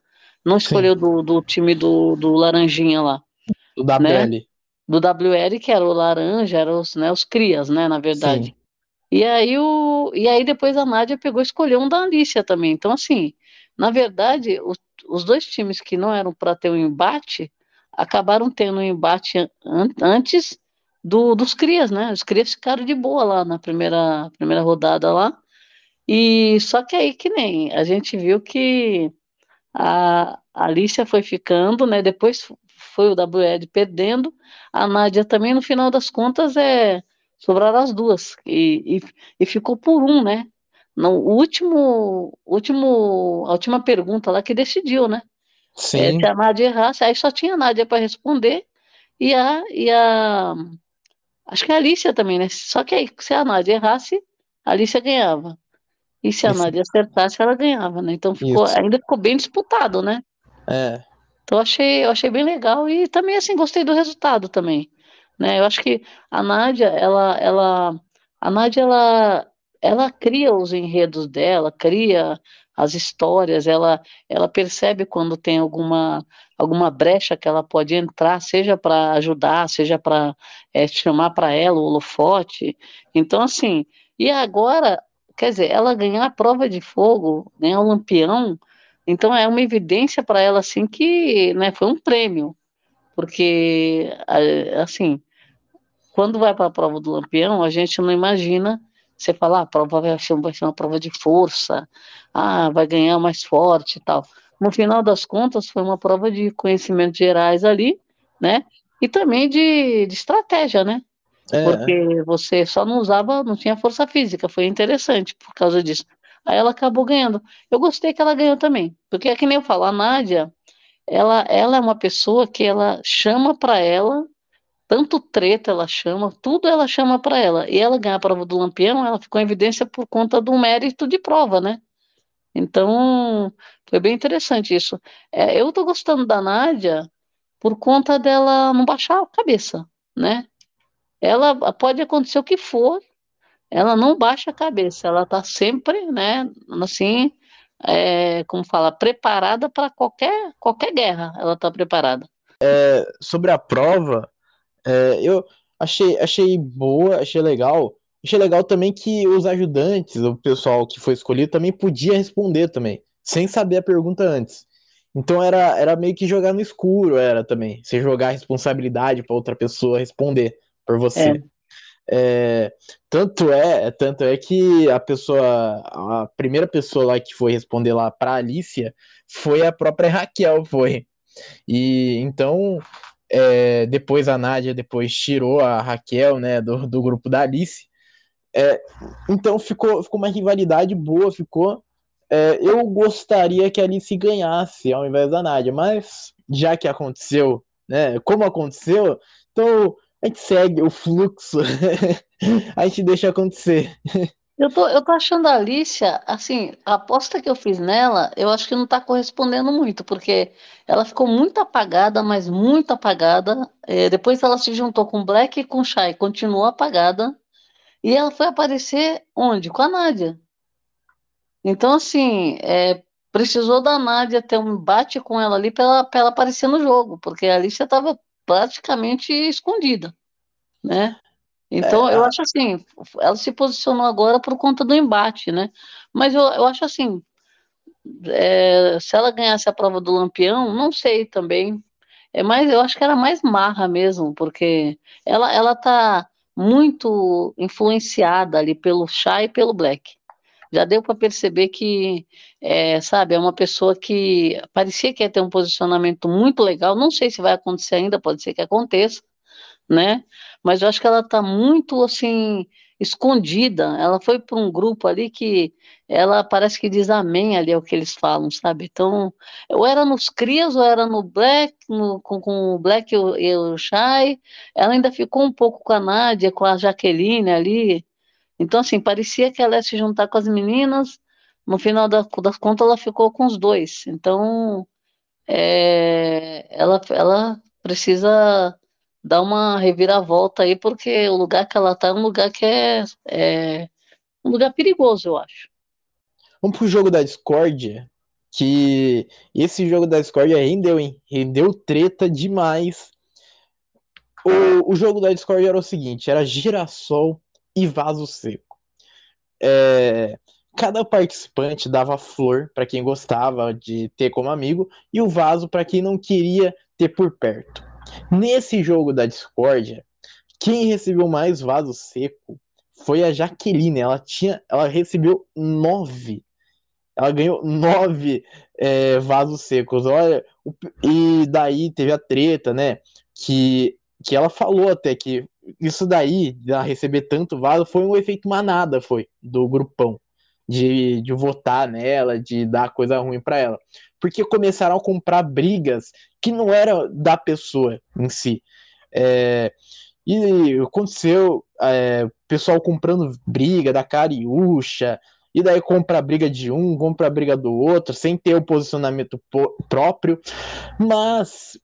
Não 0.45 0.57
escolheu 0.57 0.95
do, 0.95 1.23
do, 1.23 1.43
time 1.43 1.75
do, 1.75 2.17
do 2.17 2.33
Laranjinha 2.33 3.03
lá. 3.03 3.23
Do 3.77 3.83
WL. 3.83 4.29
Né? 4.29 4.43
Do 4.89 4.99
WL, 4.99 5.61
que 5.61 5.71
era 5.71 5.85
o 5.85 5.93
laranja, 5.93 6.59
eram 6.59 6.81
os, 6.81 6.97
né, 6.97 7.13
os 7.13 7.23
crias, 7.23 7.69
né, 7.69 7.87
na 7.87 8.01
verdade. 8.01 8.47
Sim. 8.47 8.55
E 9.13 9.25
aí, 9.25 9.59
o, 9.59 10.11
e 10.15 10.29
aí 10.29 10.45
depois 10.45 10.77
a 10.77 10.87
Nádia 10.87 11.19
pegou 11.19 11.41
e 11.41 11.45
escolheu 11.45 11.81
um 11.81 11.89
da 11.89 12.03
Alicia 12.03 12.43
também. 12.43 12.73
Então, 12.73 12.93
assim, 12.93 13.33
na 13.77 13.91
verdade, 13.91 14.61
o, 14.61 14.73
os 15.09 15.25
dois 15.25 15.45
times 15.45 15.81
que 15.81 15.97
não 15.97 16.15
eram 16.15 16.33
para 16.33 16.57
ter 16.57 16.71
um 16.71 16.77
embate, 16.77 17.53
acabaram 17.93 18.51
tendo 18.51 18.79
um 18.79 18.83
embate 18.83 19.39
an, 19.65 19.89
antes 20.01 20.59
do, 21.03 21.35
dos 21.35 21.55
crias, 21.55 21.91
né? 21.91 22.13
Os 22.13 22.23
crias 22.23 22.55
ficaram 22.55 22.85
de 22.85 22.95
boa 22.95 23.25
lá 23.25 23.45
na 23.45 23.59
primeira, 23.59 24.31
primeira 24.37 24.63
rodada 24.63 25.13
lá. 25.13 25.37
E 26.07 26.59
só 26.61 26.85
que 26.85 26.97
aí 26.97 27.15
que 27.15 27.31
nem 27.31 27.73
a 27.73 27.85
gente 27.85 28.17
viu 28.17 28.41
que 28.41 29.13
a, 29.75 30.39
a 30.55 30.65
Alicia 30.65 31.07
foi 31.07 31.23
ficando, 31.23 31.87
né? 31.87 32.03
Depois 32.03 32.47
foi 32.95 33.09
o 33.09 33.15
WL 33.15 33.67
perdendo. 33.73 34.33
A 34.73 34.87
Nádia 34.87 35.25
também, 35.25 35.55
no 35.55 35.63
final 35.63 35.91
das 35.91 36.11
contas, 36.11 36.57
é 36.57 37.03
sobraram 37.39 37.79
as 37.79 37.93
duas. 37.93 38.37
E, 38.47 38.97
e, 38.97 39.01
e 39.41 39.47
ficou 39.47 39.77
por 39.77 40.03
um, 40.03 40.23
né? 40.23 40.47
No 40.95 41.13
último, 41.13 42.39
último, 42.45 43.45
a 43.47 43.53
última 43.53 43.83
pergunta 43.83 44.31
lá 44.31 44.43
que 44.43 44.55
decidiu, 44.55 45.09
né? 45.09 45.23
É, 45.77 46.13
se 46.13 46.27
a 46.27 46.35
Nádia 46.35 46.67
errasse, 46.67 47.05
aí 47.05 47.15
só 47.15 47.31
tinha 47.31 47.55
a 47.55 47.57
Nádia 47.57 47.87
para 47.87 47.99
responder 47.99 48.67
e 49.19 49.35
a, 49.35 49.63
e 49.71 49.91
a. 49.91 50.55
Acho 51.47 51.65
que 51.65 51.73
a 51.73 51.77
Alicia 51.77 52.13
também, 52.13 52.39
né? 52.39 52.49
Só 52.49 52.85
que 52.85 52.95
aí, 52.95 53.09
se 53.19 53.33
a 53.33 53.45
Nádia 53.45 53.75
errasse, 53.75 54.23
a 54.65 54.73
Alicia 54.73 55.01
ganhava. 55.01 55.59
E 56.23 56.33
se 56.33 56.47
a 56.47 56.51
Isso. 56.51 56.63
Nádia 56.63 56.83
acertasse, 56.83 57.41
ela 57.41 57.55
ganhava, 57.55 58.03
né? 58.03 58.13
Então 58.13 58.35
ficou, 58.35 58.67
ainda 58.67 58.99
ficou 58.99 59.17
bem 59.17 59.37
disputado, 59.37 60.03
né? 60.03 60.23
É. 60.69 61.03
Então 61.43 61.59
eu 61.59 61.63
achei, 61.63 62.05
eu 62.05 62.11
achei 62.11 62.31
bem 62.31 62.45
legal 62.45 62.89
e 62.89 63.09
também 63.09 63.37
assim 63.37 63.57
gostei 63.57 63.83
do 63.83 63.95
resultado 63.95 64.49
também, 64.49 64.91
né? 65.39 65.59
Eu 65.59 65.65
acho 65.65 65.81
que 65.83 66.03
a 66.31 66.43
Nádia, 66.43 66.87
ela, 66.87 67.37
ela, 67.39 68.01
a 68.41 68.51
Nádia, 68.51 68.83
ela, 68.83 69.47
ela 69.81 70.11
cria 70.11 70.55
os 70.55 70.73
enredos 70.73 71.27
dela, 71.27 71.73
cria 71.73 72.39
as 72.77 72.95
histórias, 72.95 73.67
ela, 73.67 74.01
ela 74.29 74.49
percebe 74.49 75.05
quando 75.05 75.37
tem 75.37 75.59
alguma, 75.59 76.25
alguma 76.57 76.91
brecha 76.91 77.37
que 77.37 77.49
ela 77.49 77.63
pode 77.63 77.95
entrar, 77.95 78.41
seja 78.41 78.77
para 78.77 79.13
ajudar, 79.13 79.69
seja 79.69 79.99
para 79.99 80.35
é, 80.73 80.87
chamar 80.87 81.31
para 81.31 81.53
ela 81.53 81.79
o 81.79 81.83
holofote. 81.83 82.77
Então, 83.15 83.43
assim, 83.43 83.85
e 84.19 84.31
agora, 84.31 85.03
quer 85.41 85.49
dizer, 85.49 85.71
ela 85.71 85.95
ganhar 85.95 86.27
a 86.27 86.31
prova 86.31 86.69
de 86.69 86.83
fogo, 86.83 87.51
ganhar 87.59 87.81
o 87.81 87.89
lampião, 87.89 88.59
então 89.07 89.35
é 89.35 89.49
uma 89.49 89.63
evidência 89.63 90.23
para 90.23 90.39
ela, 90.39 90.59
assim, 90.59 90.87
que 90.87 91.55
né, 91.55 91.73
foi 91.73 91.89
um 91.89 91.99
prêmio, 91.99 92.55
porque, 93.17 94.11
assim, 94.83 95.19
quando 96.13 96.39
vai 96.39 96.55
para 96.55 96.67
a 96.67 96.71
prova 96.71 97.01
do 97.01 97.13
lampião, 97.13 97.63
a 97.63 97.71
gente 97.71 98.03
não 98.03 98.13
imagina 98.13 98.79
você 99.17 99.33
fala, 99.33 99.61
ah, 99.61 99.63
a 99.63 99.67
prova 99.67 100.01
vai 100.01 100.19
ser, 100.19 100.35
vai 100.37 100.53
ser 100.53 100.65
uma 100.65 100.75
prova 100.75 101.01
de 101.01 101.11
força, 101.11 101.89
ah, 102.35 102.71
vai 102.71 102.87
ganhar 102.87 103.19
mais 103.19 103.43
forte 103.43 103.97
e 103.97 104.01
tal. 104.01 104.25
No 104.61 104.71
final 104.71 105.03
das 105.03 105.25
contas, 105.25 105.69
foi 105.69 105.83
uma 105.83 105.99
prova 105.99 106.31
de 106.31 106.51
conhecimentos 106.51 107.19
gerais 107.19 107.63
ali, 107.63 107.99
né? 108.41 108.65
E 109.01 109.09
também 109.09 109.49
de, 109.49 110.07
de 110.07 110.15
estratégia, 110.15 110.85
né? 110.85 111.03
É. 111.53 111.65
Porque 111.65 112.23
você 112.25 112.65
só 112.67 112.85
não 112.85 112.99
usava, 112.99 113.43
não 113.43 113.57
tinha 113.57 113.77
força 113.77 114.07
física, 114.07 114.49
foi 114.49 114.67
interessante 114.67 115.35
por 115.35 115.53
causa 115.55 115.83
disso. 115.83 116.05
Aí 116.45 116.57
ela 116.57 116.71
acabou 116.71 117.05
ganhando. 117.05 117.43
Eu 117.71 117.79
gostei 117.79 118.13
que 118.13 118.23
ela 118.23 118.35
ganhou 118.35 118.57
também, 118.57 118.97
porque 119.11 119.29
é 119.29 119.37
que 119.37 119.47
nem 119.47 119.57
eu 119.57 119.63
falo, 119.63 119.85
a 119.85 119.93
Nádia, 119.93 120.53
ela, 121.07 121.45
ela 121.49 121.77
é 121.77 121.81
uma 121.81 121.95
pessoa 121.95 122.47
que 122.47 122.65
ela 122.65 123.01
chama 123.05 123.59
para 123.59 123.79
ela 123.79 124.25
tanto 124.91 125.21
treta 125.21 125.71
ela 125.71 125.87
chama, 125.87 126.33
tudo 126.43 126.67
ela 126.67 126.89
chama 126.89 127.17
para 127.17 127.39
ela. 127.39 127.71
E 127.71 127.79
ela 127.79 127.97
ganhar 127.97 128.17
a 128.17 128.19
prova 128.19 128.45
do 128.45 128.59
Lampião, 128.59 129.07
ela 129.07 129.21
ficou 129.21 129.41
em 129.41 129.45
evidência 129.45 129.87
por 129.87 130.05
conta 130.05 130.41
do 130.41 130.59
mérito 130.59 131.07
de 131.07 131.17
prova, 131.17 131.61
né? 131.61 131.81
Então, 132.53 133.53
foi 133.89 134.01
bem 134.01 134.13
interessante 134.13 134.75
isso. 134.75 135.01
É, 135.31 135.61
eu 135.61 135.71
tô 135.71 135.85
gostando 135.85 136.27
da 136.27 136.43
Nádia 136.43 137.09
por 137.61 137.79
conta 137.79 138.19
dela 138.19 138.73
não 138.73 138.85
baixar 138.85 139.23
a 139.23 139.27
cabeça, 139.27 139.89
né? 140.17 140.45
Ela 141.21 141.73
pode 141.73 142.01
acontecer 142.01 142.39
o 142.39 142.45
que 142.45 142.57
for, 142.57 143.01
ela 143.71 143.95
não 143.95 144.17
baixa 144.17 144.51
a 144.51 144.55
cabeça, 144.55 145.09
ela 145.09 145.27
tá 145.27 145.45
sempre, 145.45 146.07
né, 146.07 146.51
assim, 146.83 147.31
é, 147.85 148.43
como 148.45 148.65
fala, 148.65 148.91
preparada 148.91 149.69
para 149.69 149.91
qualquer, 149.91 150.53
qualquer 150.59 150.93
guerra, 150.93 151.33
ela 151.39 151.57
tá 151.57 151.71
preparada. 151.71 152.27
É, 152.63 153.07
sobre 153.21 153.51
a 153.51 153.59
prova, 153.59 154.29
é, 154.87 155.21
eu 155.23 155.45
achei, 155.79 156.19
achei 156.19 156.59
boa, 156.59 157.21
achei 157.21 157.41
legal. 157.41 157.95
Achei 158.25 158.39
legal 158.39 158.63
também 158.63 158.93
que 158.93 159.27
os 159.27 159.47
ajudantes, 159.47 160.17
o 160.17 160.37
pessoal 160.37 160.87
que 160.87 161.01
foi 161.01 161.15
escolhido, 161.15 161.51
também 161.51 161.73
podia 161.73 162.17
responder 162.19 162.69
também, 162.69 163.03
sem 163.23 163.49
saber 163.49 163.79
a 163.79 163.83
pergunta 163.83 164.25
antes. 164.25 164.67
Então 165.15 165.43
era, 165.43 165.79
era 165.79 165.97
meio 165.97 166.15
que 166.15 166.27
jogar 166.27 166.53
no 166.53 166.61
escuro, 166.61 167.17
era 167.17 167.43
também. 167.43 167.81
Você 167.83 168.01
jogar 168.01 168.29
a 168.29 168.33
responsabilidade 168.33 169.23
para 169.23 169.35
outra 169.35 169.57
pessoa 169.57 169.99
responder 169.99 170.55
por 170.91 170.99
você. 170.99 171.31
É. 171.31 171.43
É, 172.13 172.73
tanto 173.09 173.53
é, 173.53 173.89
tanto 173.93 174.25
é 174.25 174.37
que 174.37 174.91
a 174.91 174.99
pessoa, 174.99 175.81
a 175.85 176.29
primeira 176.37 176.67
pessoa 176.67 177.05
lá 177.05 177.21
que 177.21 177.33
foi 177.33 177.53
responder 177.53 177.93
lá 177.93 178.11
para 178.11 178.35
Alicia 178.35 178.93
foi 179.29 179.65
a 179.65 179.71
própria 179.71 180.11
Raquel, 180.11 180.65
foi. 180.65 181.07
E 181.69 182.17
então 182.17 182.81
é, 183.31 183.87
depois 183.87 184.27
a 184.27 184.37
Nádia 184.37 184.75
depois 184.75 185.15
tirou 185.15 185.61
a 185.61 185.81
Raquel, 185.81 186.41
né, 186.41 186.61
do, 186.61 186.85
do 186.85 187.01
grupo 187.01 187.31
da 187.31 187.43
Alice. 187.43 187.87
É, 188.57 188.81
então 189.29 189.57
ficou, 189.61 190.03
ficou 190.03 190.19
uma 190.19 190.29
rivalidade 190.29 190.97
boa, 190.97 191.31
ficou. 191.31 191.85
É, 192.29 192.59
eu 192.61 192.85
gostaria 192.89 193.71
que 193.71 193.81
a 193.81 193.85
Alice 193.85 194.17
ganhasse 194.17 194.93
ao 194.93 195.07
invés 195.07 195.31
da 195.31 195.45
Nádia, 195.45 195.73
mas 195.73 196.33
já 196.49 196.77
que 196.77 196.89
aconteceu, 196.89 197.65
né, 197.89 198.19
como 198.25 198.43
aconteceu, 198.43 199.21
então 199.53 199.95
a 200.23 200.27
gente 200.27 200.39
segue 200.39 200.83
o 200.83 200.91
fluxo, 200.91 201.59
a 202.77 202.87
gente 202.87 203.03
deixa 203.03 203.29
acontecer. 203.29 203.97
Eu 204.61 204.69
tô, 204.69 204.87
eu 204.89 205.03
tô 205.03 205.13
achando 205.13 205.49
a 205.49 205.55
Alicia, 205.55 206.23
assim, 206.27 206.75
a 206.85 206.95
aposta 206.95 207.41
que 207.41 207.49
eu 207.49 207.55
fiz 207.55 207.79
nela, 207.79 208.31
eu 208.37 208.51
acho 208.51 208.69
que 208.69 208.75
não 208.75 208.87
tá 208.87 209.01
correspondendo 209.01 209.73
muito, 209.73 210.05
porque 210.05 210.53
ela 210.87 211.07
ficou 211.07 211.27
muito 211.27 211.59
apagada, 211.59 212.23
mas 212.23 212.47
muito 212.47 212.91
apagada. 212.91 213.67
É, 213.87 214.11
depois 214.11 214.43
ela 214.43 214.59
se 214.59 214.75
juntou 214.75 215.07
com 215.07 215.25
Black 215.25 215.61
e 215.61 215.65
com 215.65 215.83
Shai, 215.83 216.13
continuou 216.13 216.67
apagada. 216.67 217.35
E 218.05 218.15
ela 218.15 218.31
foi 218.31 218.47
aparecer 218.49 219.25
onde? 219.35 219.71
Com 219.71 219.81
a 219.81 219.89
Nádia. 219.89 220.39
Então, 221.65 221.95
assim, 221.95 222.59
é, 222.63 223.03
precisou 223.33 223.83
da 223.83 223.99
Nádia 223.99 224.43
ter 224.43 224.59
um 224.59 224.75
embate 224.75 225.21
com 225.21 225.41
ela 225.41 225.57
ali 225.57 225.71
para 225.71 225.85
ela, 225.85 226.11
ela 226.15 226.29
aparecer 226.29 226.69
no 226.69 226.81
jogo, 226.81 227.19
porque 227.19 227.47
a 227.47 227.57
Alicia 227.57 227.85
estava 227.85 228.19
praticamente 228.51 229.33
escondida, 229.33 230.13
né? 230.83 231.15
Então, 231.71 232.09
é, 232.09 232.17
eu 232.17 232.25
acho 232.25 232.43
assim, 232.43 232.85
ela 233.21 233.37
se 233.37 233.53
posicionou 233.53 234.05
agora 234.05 234.41
por 234.41 234.59
conta 234.59 234.85
do 234.85 234.93
embate, 234.93 235.53
né? 235.53 235.71
Mas 236.13 236.35
eu, 236.35 236.43
eu 236.43 236.67
acho 236.67 236.85
assim, 236.85 237.23
é, 238.25 238.99
se 239.01 239.15
ela 239.15 239.31
ganhasse 239.31 239.69
a 239.69 239.73
prova 239.73 240.01
do 240.01 240.11
Lampião, 240.11 240.75
não 240.75 240.91
sei 240.91 241.25
também. 241.25 241.81
É 242.33 242.43
mais, 242.43 242.69
eu 242.69 242.81
acho 242.81 242.99
que 242.99 243.05
era 243.05 243.15
mais 243.15 243.41
marra 243.41 243.87
mesmo, 243.87 244.35
porque 244.35 244.99
ela, 245.25 245.53
ela 245.53 245.77
tá 245.77 246.29
muito 246.57 247.55
influenciada 247.57 248.59
ali 248.59 248.75
pelo 248.75 249.07
Chá 249.07 249.45
e 249.45 249.49
pelo 249.49 249.73
Black. 249.73 250.17
Já 250.73 250.85
deu 250.85 251.03
para 251.03 251.15
perceber 251.15 251.69
que, 251.69 252.27
é, 252.61 253.01
sabe, 253.01 253.35
é 253.35 253.39
uma 253.39 253.53
pessoa 253.53 253.97
que 253.97 254.61
parecia 254.73 255.13
que 255.13 255.23
ia 255.23 255.31
ter 255.31 255.41
um 255.41 255.51
posicionamento 255.51 256.29
muito 256.29 256.63
legal. 256.63 256.95
Não 256.97 257.11
sei 257.11 257.31
se 257.31 257.43
vai 257.43 257.53
acontecer 257.53 257.97
ainda, 257.97 258.21
pode 258.21 258.43
ser 258.43 258.55
que 258.55 258.63
aconteça, 258.63 259.23
né? 259.89 260.25
Mas 260.63 260.83
eu 260.83 260.89
acho 260.89 261.01
que 261.01 261.07
ela 261.07 261.21
está 261.21 261.43
muito 261.43 262.03
assim 262.03 262.67
escondida. 263.01 263.97
Ela 263.99 264.21
foi 264.21 264.39
para 264.39 264.59
um 264.59 264.71
grupo 264.71 265.09
ali 265.09 265.31
que 265.31 265.75
ela 266.07 266.45
parece 266.45 266.79
que 266.79 266.89
diz 266.91 267.09
amém 267.09 267.57
ali 267.57 267.73
é 267.73 267.77
o 267.77 267.83
que 267.83 267.95
eles 267.95 268.13
falam, 268.15 268.51
sabe? 268.51 268.87
Então, 268.91 269.33
ou 269.71 269.87
era 269.87 270.05
nos 270.05 270.29
Crias, 270.29 270.77
ou 270.77 270.83
era 270.85 271.07
no 271.07 271.23
Black, 271.23 271.75
no, 271.89 272.21
com, 272.21 272.41
com 272.41 272.75
o 272.75 272.79
Black 272.79 273.15
e 273.15 273.19
o, 273.19 273.37
e 273.37 273.57
o 273.57 273.79
Shai. 273.79 274.39
Ela 274.75 274.93
ainda 274.93 275.11
ficou 275.11 275.45
um 275.45 275.53
pouco 275.53 275.83
com 275.83 275.93
a 275.93 276.01
Nádia, 276.01 276.53
com 276.53 276.65
a 276.65 276.77
Jaqueline 276.77 277.51
ali. 277.51 278.05
Então, 278.61 278.81
assim, 278.81 279.01
parecia 279.01 279.51
que 279.51 279.63
ela 279.63 279.77
ia 279.77 279.83
se 279.83 279.97
juntar 279.97 280.29
com 280.29 280.37
as 280.37 280.47
meninas. 280.47 281.19
No 281.67 281.79
final 281.79 282.07
da, 282.07 282.21
das 282.43 282.59
contas, 282.59 282.87
ela 282.87 282.97
ficou 282.99 283.33
com 283.33 283.47
os 283.47 283.57
dois. 283.57 284.05
Então, 284.07 284.87
é, 285.49 286.67
ela, 286.71 287.01
ela 287.09 287.63
precisa 287.83 288.79
dar 289.25 289.41
uma 289.41 289.79
reviravolta 289.79 290.63
aí, 290.63 290.77
porque 290.77 291.27
o 291.31 291.37
lugar 291.37 291.67
que 291.67 291.77
ela 291.79 291.95
tá 291.95 292.09
é 292.09 292.13
um 292.13 292.21
lugar 292.21 292.51
que 292.53 292.67
é, 292.67 293.05
é 293.27 293.89
um 294.45 294.51
lugar 294.51 294.75
perigoso, 294.75 295.31
eu 295.31 295.39
acho. 295.39 295.71
Vamos 296.61 296.77
pro 296.77 296.87
jogo 296.87 297.11
da 297.11 297.23
discórdia, 297.23 298.11
que 298.53 299.27
esse 299.55 299.89
jogo 299.89 300.07
da 300.07 300.21
discórdia 300.21 300.59
rendeu, 300.59 301.01
hein? 301.01 301.17
Rendeu 301.31 301.73
treta 301.73 302.29
demais. 302.29 303.11
O, 304.45 304.93
o 304.93 304.95
jogo 304.95 305.19
da 305.19 305.33
discórdia 305.33 305.71
era 305.71 305.79
o 305.79 305.83
seguinte, 305.83 306.31
era 306.31 306.45
girassol 306.45 307.41
e 307.75 307.87
vaso 307.87 308.27
seco. 308.27 308.79
É, 309.63 310.39
cada 310.77 311.05
participante 311.05 311.89
dava 311.89 312.17
flor 312.17 312.71
para 312.75 312.87
quem 312.87 313.03
gostava 313.03 313.75
de 313.75 314.09
ter 314.17 314.31
como 314.31 314.51
amigo 314.51 314.89
e 315.13 315.21
o 315.21 315.29
vaso 315.29 315.69
para 315.69 315.85
quem 315.85 316.01
não 316.01 316.17
queria 316.17 316.75
ter 316.97 317.11
por 317.11 317.37
perto. 317.37 317.85
Nesse 318.31 318.83
jogo 318.83 319.13
da 319.13 319.27
discórdia, 319.27 320.05
quem 320.59 320.87
recebeu 320.87 321.29
mais 321.29 321.61
vaso 321.61 321.93
seco 321.93 322.59
foi 323.05 323.25
a 323.25 323.33
Jaqueline. 323.33 324.01
Ela 324.01 324.19
tinha, 324.19 324.63
ela 324.71 324.87
recebeu 324.87 325.47
nove. 325.57 326.45
Ela 327.17 327.31
ganhou 327.31 327.65
nove 327.65 328.45
é, 328.79 329.19
vasos 329.19 329.63
secos. 329.63 330.07
Olha, 330.07 330.45
e 331.03 331.47
daí 331.49 331.91
teve 331.91 332.13
a 332.13 332.19
treta, 332.19 332.73
né? 332.73 332.99
Que, 333.35 333.97
que 334.25 334.37
ela 334.37 334.51
falou 334.51 334.91
até 334.91 335.15
que 335.15 335.47
isso 335.81 336.07
daí, 336.07 336.57
ela 336.67 336.83
receber 336.83 337.23
tanto 337.23 337.59
vaso, 337.61 337.85
foi 337.85 338.03
um 338.05 338.17
efeito 338.17 338.49
manada, 338.49 339.01
foi, 339.01 339.29
do 339.43 339.69
grupão. 339.69 340.19
De, 340.69 341.21
de 341.23 341.33
votar 341.33 341.89
nela, 341.89 342.39
de 342.39 342.65
dar 342.65 342.95
coisa 342.95 343.19
ruim 343.19 343.41
para 343.41 343.59
ela. 343.59 343.79
porque 344.21 344.45
começaram 344.45 344.97
a 344.97 345.03
comprar 345.03 345.43
brigas 345.43 346.13
que 346.41 346.53
não 346.53 346.73
era 346.73 347.09
da 347.09 347.37
pessoa 347.37 348.01
em 348.17 348.29
si. 348.29 348.63
É, 349.13 349.73
e 350.27 350.79
aconteceu 350.79 351.65
é, 351.83 352.29
pessoal 352.47 352.81
comprando 352.81 353.33
briga 353.47 353.93
da 353.93 354.05
Cariúcha, 354.05 355.19
e 355.53 355.63
daí 355.63 355.81
compra 355.81 356.19
a 356.19 356.23
briga 356.23 356.49
de 356.49 356.71
um, 356.71 356.97
compra 356.97 357.27
a 357.27 357.31
briga 357.31 357.57
do 357.57 357.73
outro, 357.73 358.15
sem 358.15 358.37
ter 358.37 358.55
o 358.55 358.63
posicionamento 358.63 359.41
próprio. 359.89 360.41
Mas 360.99 361.77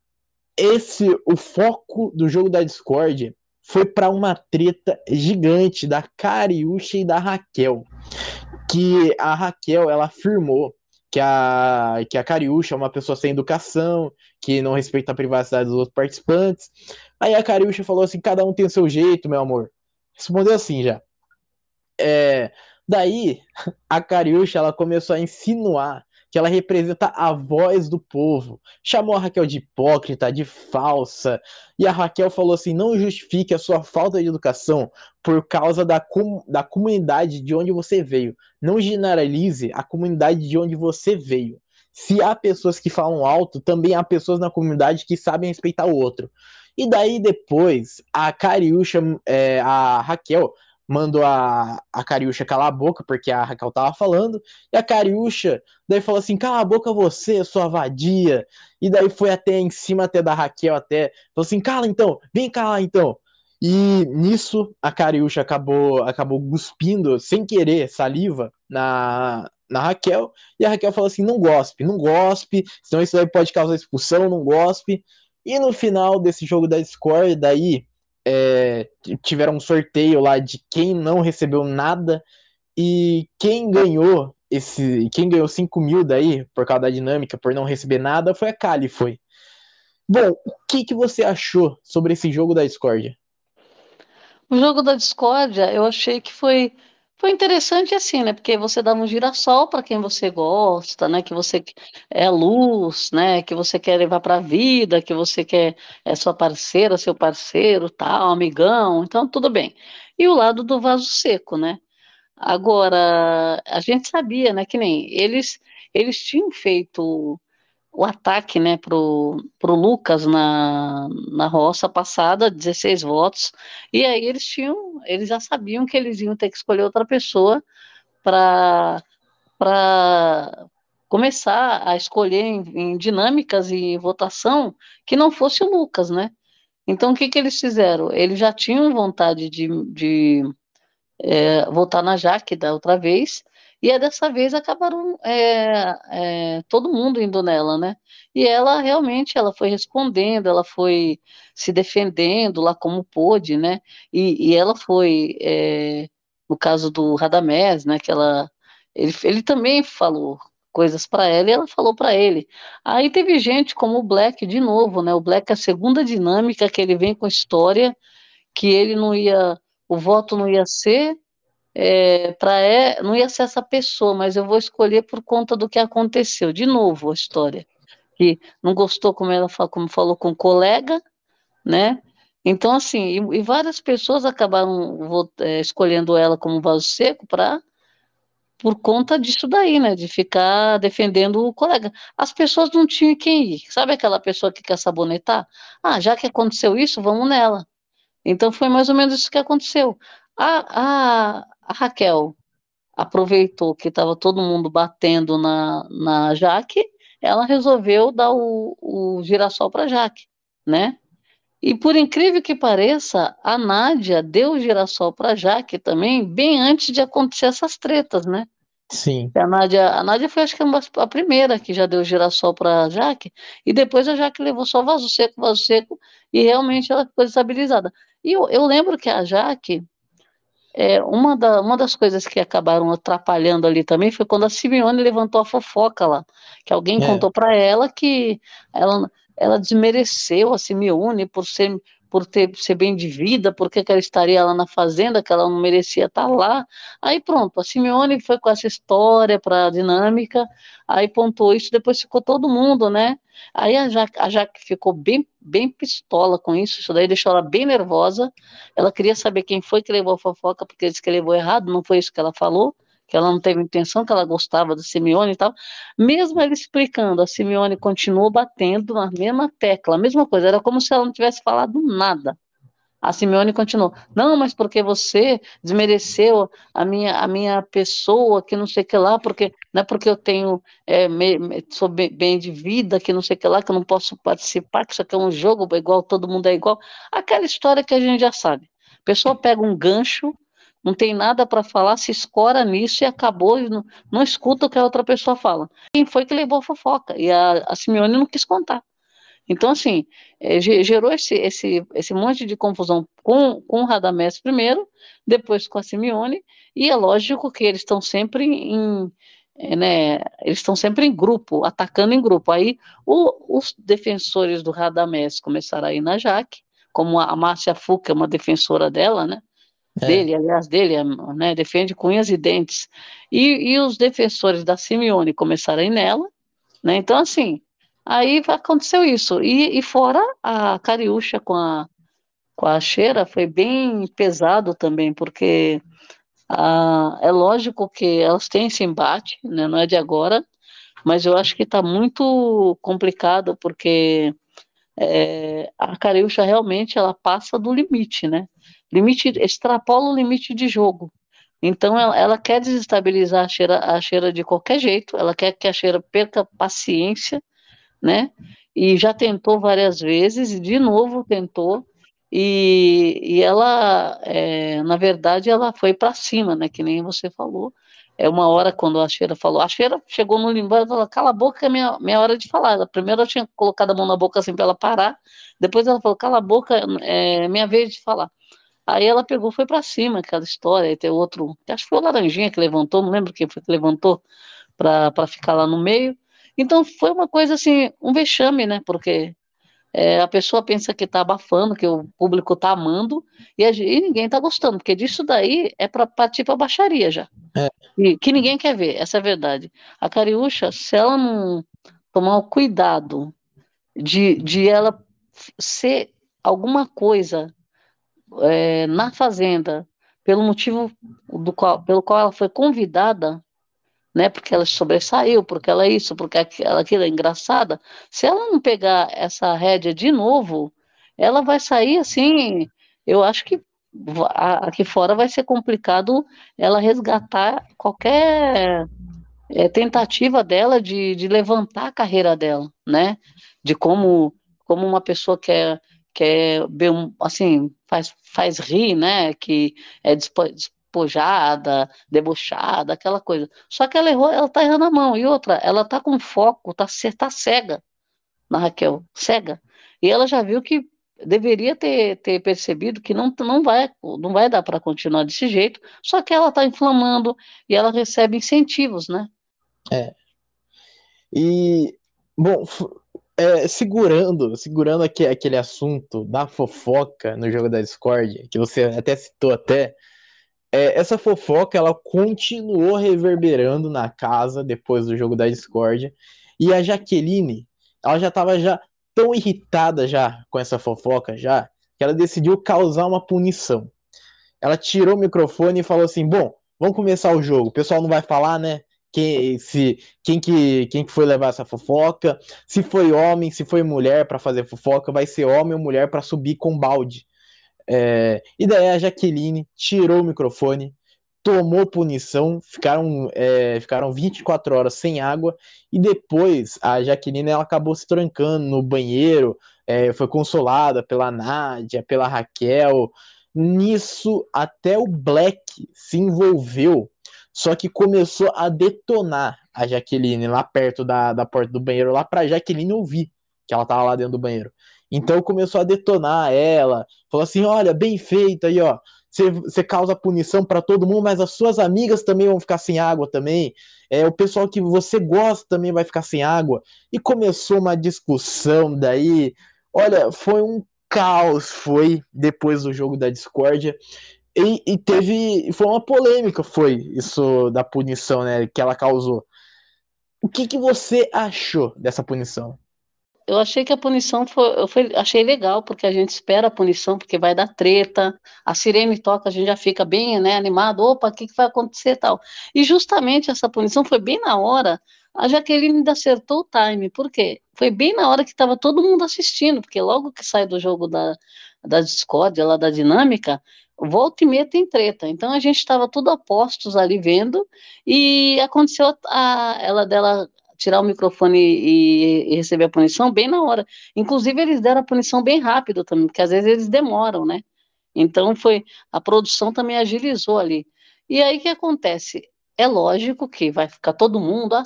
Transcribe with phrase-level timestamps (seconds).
[0.56, 3.34] esse, o foco do jogo da Discord
[3.66, 7.82] foi para uma treta gigante da Cariúcha e da Raquel.
[8.70, 10.73] Que a Raquel, ela afirmou
[11.11, 15.68] que a, que a Cariúcha é uma pessoa sem educação, que não respeita a privacidade
[15.68, 16.70] dos outros participantes.
[17.18, 19.70] Aí a Cariúcha falou assim: cada um tem o seu jeito, meu amor.
[20.14, 21.02] Respondeu assim já.
[22.00, 22.52] É,
[22.88, 23.40] daí,
[23.90, 28.61] a Cariúcha ela começou a insinuar que ela representa a voz do povo.
[28.83, 31.40] Chamou a Raquel de hipócrita, de falsa.
[31.78, 34.90] E a Raquel falou assim: não justifique a sua falta de educação
[35.23, 38.37] por causa da, com, da comunidade de onde você veio.
[38.61, 41.61] Não generalize a comunidade de onde você veio.
[41.92, 45.97] Se há pessoas que falam alto, também há pessoas na comunidade que sabem respeitar o
[45.97, 46.30] outro.
[46.76, 50.52] E daí depois, a Cariúcha, é, a Raquel,
[50.88, 54.40] mandou a, a Cariúcha calar a boca, porque a Raquel tava falando,
[54.72, 58.46] e a Cariúcha daí falou assim, cala a boca você, sua vadia,
[58.80, 62.50] e daí foi até em cima até da Raquel, até, falou assim, cala então, vem
[62.50, 63.18] calar então,
[63.60, 70.68] e nisso a Cariúcha acabou, acabou cuspindo, sem querer, saliva na, na Raquel, e a
[70.68, 75.04] Raquel falou assim, não gospe, não gospe, senão isso aí pode causar expulsão, não gospe,
[75.44, 77.86] e no final desse jogo da Discord, daí
[78.26, 78.88] é,
[79.23, 82.21] tiveram um sorteio lá de quem não recebeu nada
[82.76, 87.64] e quem ganhou esse, quem ganhou 5 mil daí por causa da dinâmica, por não
[87.64, 89.21] receber nada, foi a Kali, foi.
[90.09, 93.16] Bom, o que, que você achou sobre esse jogo da Discord?
[94.50, 96.73] O jogo da discórdia, eu achei que foi
[97.18, 98.32] foi interessante assim, né?
[98.32, 101.23] Porque você dá um girassol para quem você gosta, né?
[101.23, 101.64] Que você
[102.11, 103.42] é luz, né?
[103.42, 107.88] Que você quer levar para a vida, que você quer é sua parceira, seu parceiro,
[107.90, 109.02] tal, amigão.
[109.04, 109.75] Então tudo bem.
[110.18, 111.78] E o lado do vaso seco, né?
[112.37, 114.66] Agora a gente sabia, né?
[114.66, 115.58] Que nem eles
[115.94, 117.40] eles tinham feito
[117.96, 123.52] o ataque né, para o Lucas na, na roça passada, 16 votos,
[123.90, 127.64] e aí eles tinham, eles já sabiam que eles iam ter que escolher outra pessoa
[128.22, 129.02] para
[131.08, 134.74] começar a escolher em, em, dinâmicas e votação
[135.06, 136.30] que não fosse o Lucas, né?
[136.86, 138.12] Então o que, que eles fizeram?
[138.12, 140.42] Eles já tinham vontade de, de
[141.18, 143.42] é, votar na Jaque da outra vez,
[143.83, 147.97] e dessa vez acabaram é, é, todo mundo indo nela, né?
[148.35, 151.21] E ela realmente ela foi respondendo, ela foi
[151.54, 153.80] se defendendo lá como pôde, né?
[154.12, 156.09] E, e ela foi, é,
[156.49, 157.99] no caso do Radamés, né?
[157.99, 158.50] Que ela,
[158.95, 160.38] ele, ele também falou
[160.73, 162.47] coisas para ela e ela falou para ele.
[162.85, 165.14] Aí teve gente como o Black de novo, né?
[165.14, 167.97] O Black é a segunda dinâmica que ele vem com história
[168.54, 171.16] que ele não ia, o voto não ia ser
[171.78, 175.68] é, para é, não ia ser essa pessoa, mas eu vou escolher por conta do
[175.68, 176.50] que aconteceu.
[176.50, 177.66] De novo a história,
[178.16, 181.02] que não gostou como ela como falou com o colega,
[181.64, 182.00] né?
[182.42, 187.61] Então assim, e, e várias pessoas acabaram vou, é, escolhendo ela como vaso seco para
[188.59, 189.95] por conta disso daí, né?
[189.95, 191.92] De ficar defendendo o colega.
[192.16, 193.61] As pessoas não tinham quem ir.
[193.68, 195.47] Sabe aquela pessoa que quer sabonetar?
[195.83, 197.66] Ah, já que aconteceu isso, vamos nela.
[198.25, 199.99] Então foi mais ou menos isso que aconteceu.
[200.38, 202.36] A, a, a Raquel
[202.96, 206.84] aproveitou que estava todo mundo batendo na, na Jaque,
[207.20, 210.24] ela resolveu dar o, o girassol para Jaque,
[210.66, 210.98] né?
[211.62, 216.94] E por incrível que pareça, a Nádia deu o girassol para Jaque também, bem antes
[216.94, 218.46] de acontecer essas tretas, né?
[218.92, 219.32] Sim.
[219.34, 222.88] A Nádia, a Nádia foi, acho que, a primeira que já deu o girassol para
[222.88, 223.32] Jaque,
[223.64, 225.98] e depois a Jaque levou só vaso seco, vaso seco,
[226.32, 227.92] e realmente ela ficou estabilizada.
[228.22, 229.82] E eu, eu lembro que a Jaque,
[230.76, 235.02] é, uma, da, uma das coisas que acabaram atrapalhando ali também foi quando a Simeone
[235.02, 236.25] levantou a fofoca lá,
[236.66, 237.06] que alguém é.
[237.06, 238.38] contou para ela que
[238.75, 241.75] ela, ela desmereceu a Simeone por ser
[242.16, 245.50] por ter ser bem de vida, porque que ela estaria lá na fazenda, que ela
[245.50, 246.66] não merecia estar lá.
[247.02, 250.49] Aí pronto, a Simeone foi com essa história para a dinâmica,
[250.88, 253.18] aí pontuou isso, depois ficou todo mundo, né?
[253.52, 257.42] Aí a Jaque, a Jaque ficou bem, bem pistola com isso, isso daí deixou ela
[257.42, 258.32] bem nervosa.
[258.75, 261.85] Ela queria saber quem foi que levou a fofoca, porque disse que levou errado, não
[261.85, 262.75] foi isso que ela falou
[263.06, 265.54] que ela não teve intenção, que ela gostava da Simeone e tal.
[265.98, 270.80] Mesmo ele explicando, a Simeone continuou batendo na mesma tecla, a mesma coisa, era como
[270.80, 272.36] se ela não tivesse falado nada.
[273.00, 278.66] A Simeone continuou: Não, mas porque você desmereceu a minha, a minha pessoa, que não
[278.66, 281.38] sei que lá, porque não é porque eu tenho, é, me,
[281.70, 284.92] sou bem de vida, que não sei que lá, que eu não posso participar, que
[284.92, 286.78] isso aqui é um jogo igual, todo mundo é igual.
[287.12, 288.68] Aquela história que a gente já sabe.
[288.94, 290.34] A pessoa pega um gancho,
[290.86, 294.70] não tem nada para falar, se escora nisso e acabou, e não, não escuta o
[294.70, 295.68] que a outra pessoa fala.
[295.92, 297.18] Quem foi que levou a fofoca?
[297.18, 298.84] E a, a Simeone não quis contar.
[299.48, 300.06] Então, assim,
[300.38, 304.88] é, gerou esse, esse, esse monte de confusão com, com o Radamés primeiro,
[305.26, 306.40] depois com a Simeone,
[306.74, 309.10] e é lógico que eles estão sempre em,
[309.56, 312.52] é, né, eles estão sempre em grupo, atacando em grupo.
[312.52, 316.60] Aí o, os defensores do Radamés começaram a ir na Jaque,
[316.92, 319.42] como a Márcia Fuca, uma defensora dela, né?
[320.00, 320.06] É.
[320.06, 321.02] Dele, aliás, dele,
[321.34, 321.54] né?
[321.54, 322.88] Defende com unhas e dentes.
[323.30, 325.34] E, e os defensores da Simeone
[325.84, 326.28] ir nela,
[326.82, 326.96] né?
[326.96, 327.60] Então, assim,
[328.06, 329.42] Aí aconteceu isso.
[329.42, 331.88] E, e fora a Cariúcha com a,
[332.54, 335.82] com a Cheira foi bem pesado também, porque
[336.48, 340.44] ah, é lógico que elas têm esse embate, né, não é de agora,
[341.04, 344.32] mas eu acho que está muito complicado, porque
[344.98, 348.48] é, a Cariúcha realmente ela passa do limite, né?
[348.92, 351.12] Limite, extrapola o limite de jogo.
[351.62, 355.66] Então ela, ela quer desestabilizar a cheira, a cheira de qualquer jeito, ela quer que
[355.66, 357.42] a cheira perca paciência
[358.02, 358.30] né?
[358.74, 361.86] E já tentou várias vezes, e de novo tentou,
[362.30, 366.68] e, e ela, é, na verdade, ela foi para cima, né?
[366.68, 367.72] Que nem você falou.
[368.18, 371.30] É uma hora quando a Cheira falou, a Cheira chegou no limbo e falou, cala
[371.30, 372.86] a boca, é minha, minha hora de falar.
[372.88, 375.18] Primeiro eu tinha colocado a mão na boca assim para ela parar,
[375.60, 378.30] depois ela falou, cala a boca, é minha vez de falar.
[378.86, 382.02] Aí ela pegou, foi para cima, aquela história, e tem outro, acho que foi o
[382.02, 384.22] Laranjinha que levantou, não lembro quem foi que levantou
[384.76, 386.16] para ficar lá no meio,
[386.56, 388.80] então foi uma coisa assim, um vexame, né?
[388.86, 389.34] Porque
[389.92, 393.24] é, a pessoa pensa que está abafando, que o público está amando,
[393.58, 397.28] e, a, e ninguém está gostando, porque disso daí é para partir para baixaria já.
[397.56, 397.68] É.
[397.98, 399.72] E, que ninguém quer ver, essa é a verdade.
[400.00, 401.64] A Cariúcha, se ela não
[402.12, 403.34] tomar o cuidado
[403.94, 405.02] de, de ela
[405.58, 406.10] ser
[406.42, 407.52] alguma coisa
[408.43, 409.86] é, na fazenda,
[410.25, 410.91] pelo motivo
[411.28, 413.43] do qual, pelo qual ela foi convidada,
[414.15, 414.28] né?
[414.28, 417.80] Porque ela sobressaiu, porque ela é isso, porque ela, aquilo é engraçada.
[418.10, 420.73] Se ela não pegar essa rédea de novo,
[421.19, 422.69] ela vai sair assim.
[423.06, 423.62] Eu acho que
[424.34, 426.25] aqui fora vai ser complicado
[426.58, 428.86] ela resgatar qualquer
[429.50, 433.17] é, tentativa dela de, de levantar a carreira dela, né?
[433.62, 434.34] De como,
[434.65, 435.78] como uma pessoa que é,
[436.16, 436.60] que é
[437.20, 439.34] assim, faz, faz rir, né?
[439.34, 443.50] Que é despojada, debochada, aquela coisa.
[443.68, 445.14] Só que ela errou, ela tá errando a mão.
[445.14, 446.86] E outra, ela tá com foco, tá,
[447.18, 447.82] tá cega
[448.48, 449.60] na Raquel, cega.
[450.00, 450.88] E ela já viu que
[451.22, 455.80] deveria ter, ter percebido que não, não, vai, não vai dar para continuar desse jeito,
[456.02, 457.36] só que ela está inflamando
[457.68, 459.28] e ela recebe incentivos, né?
[459.92, 460.14] É.
[461.30, 461.94] E,
[462.36, 462.64] bom,
[463.36, 469.14] é, segurando, segurando aqui, aquele assunto da fofoca no jogo da Discord, que você até
[469.14, 469.94] citou até,
[470.72, 476.12] é, essa fofoca ela continuou reverberando na casa depois do jogo da Discord.
[476.58, 477.68] E a Jaqueline,
[478.04, 478.80] ela já estava já
[479.14, 481.68] tão irritada já com essa fofoca já,
[481.99, 483.90] que ela decidiu causar uma punição.
[484.60, 487.68] Ela tirou o microfone e falou assim: "Bom, vamos começar o jogo.
[487.68, 488.82] O pessoal não vai falar, né?
[489.16, 492.38] Quem, se, quem, que, quem que foi levar essa fofoca?
[492.66, 496.20] Se foi homem, se foi mulher para fazer fofoca, vai ser homem ou mulher para
[496.20, 497.26] subir com balde
[497.88, 500.94] é, e daí a Jaqueline tirou o microfone,
[501.42, 505.54] tomou punição, ficaram, é, ficaram 24 horas sem água,
[505.92, 512.02] e depois a Jaqueline ela acabou se trancando no banheiro, é, foi consolada pela Nádia,
[512.02, 513.10] pela Raquel.
[513.54, 515.62] Nisso, até o Black
[515.94, 517.08] se envolveu,
[517.56, 522.23] só que começou a detonar a Jaqueline lá perto da, da porta do banheiro, lá
[522.23, 523.32] pra Jaqueline ouvir
[523.66, 524.71] que ela tava lá dentro do banheiro.
[525.10, 528.99] Então começou a detonar ela, falou assim: olha, bem feito aí, ó.
[529.30, 533.26] Você causa punição para todo mundo, mas as suas amigas também vão ficar sem água
[533.30, 533.73] também.
[534.10, 536.82] É, o pessoal que você gosta também vai ficar sem água.
[537.10, 539.54] E começou uma discussão daí.
[539.95, 543.97] Olha, foi um caos, foi depois do jogo da discórdia.
[544.56, 545.71] E, e, teve.
[545.73, 548.66] Foi uma polêmica, foi isso da punição, né?
[548.66, 549.47] Que ela causou.
[550.40, 552.78] O que, que você achou dessa punição?
[553.47, 556.71] eu achei que a punição foi, eu foi, achei legal, porque a gente espera a
[556.71, 561.00] punição, porque vai dar treta, a sirene toca, a gente já fica bem, né, animado,
[561.00, 562.40] opa, o que, que vai acontecer tal.
[562.75, 565.00] E justamente essa punição foi bem na hora,
[565.34, 567.60] a Jaqueline ainda acertou o time, por quê?
[567.75, 571.06] Foi bem na hora que estava todo mundo assistindo, porque logo que sai do jogo
[571.06, 571.34] da,
[571.84, 573.62] da discórdia, lá da dinâmica,
[573.99, 575.28] volta e meia tem treta.
[575.28, 577.67] Então a gente estava tudo a postos ali vendo,
[578.06, 583.63] e aconteceu a, ela dela tirar o microfone e, e, receber a punição bem na
[583.63, 583.87] hora.
[584.15, 587.61] Inclusive, eles deram a punição bem rápido também, porque às vezes eles demoram, né?
[588.15, 590.87] Então, foi a produção também agilizou ali.
[591.28, 592.43] E aí, que acontece?
[592.78, 594.85] É lógico que vai ficar todo mundo ah,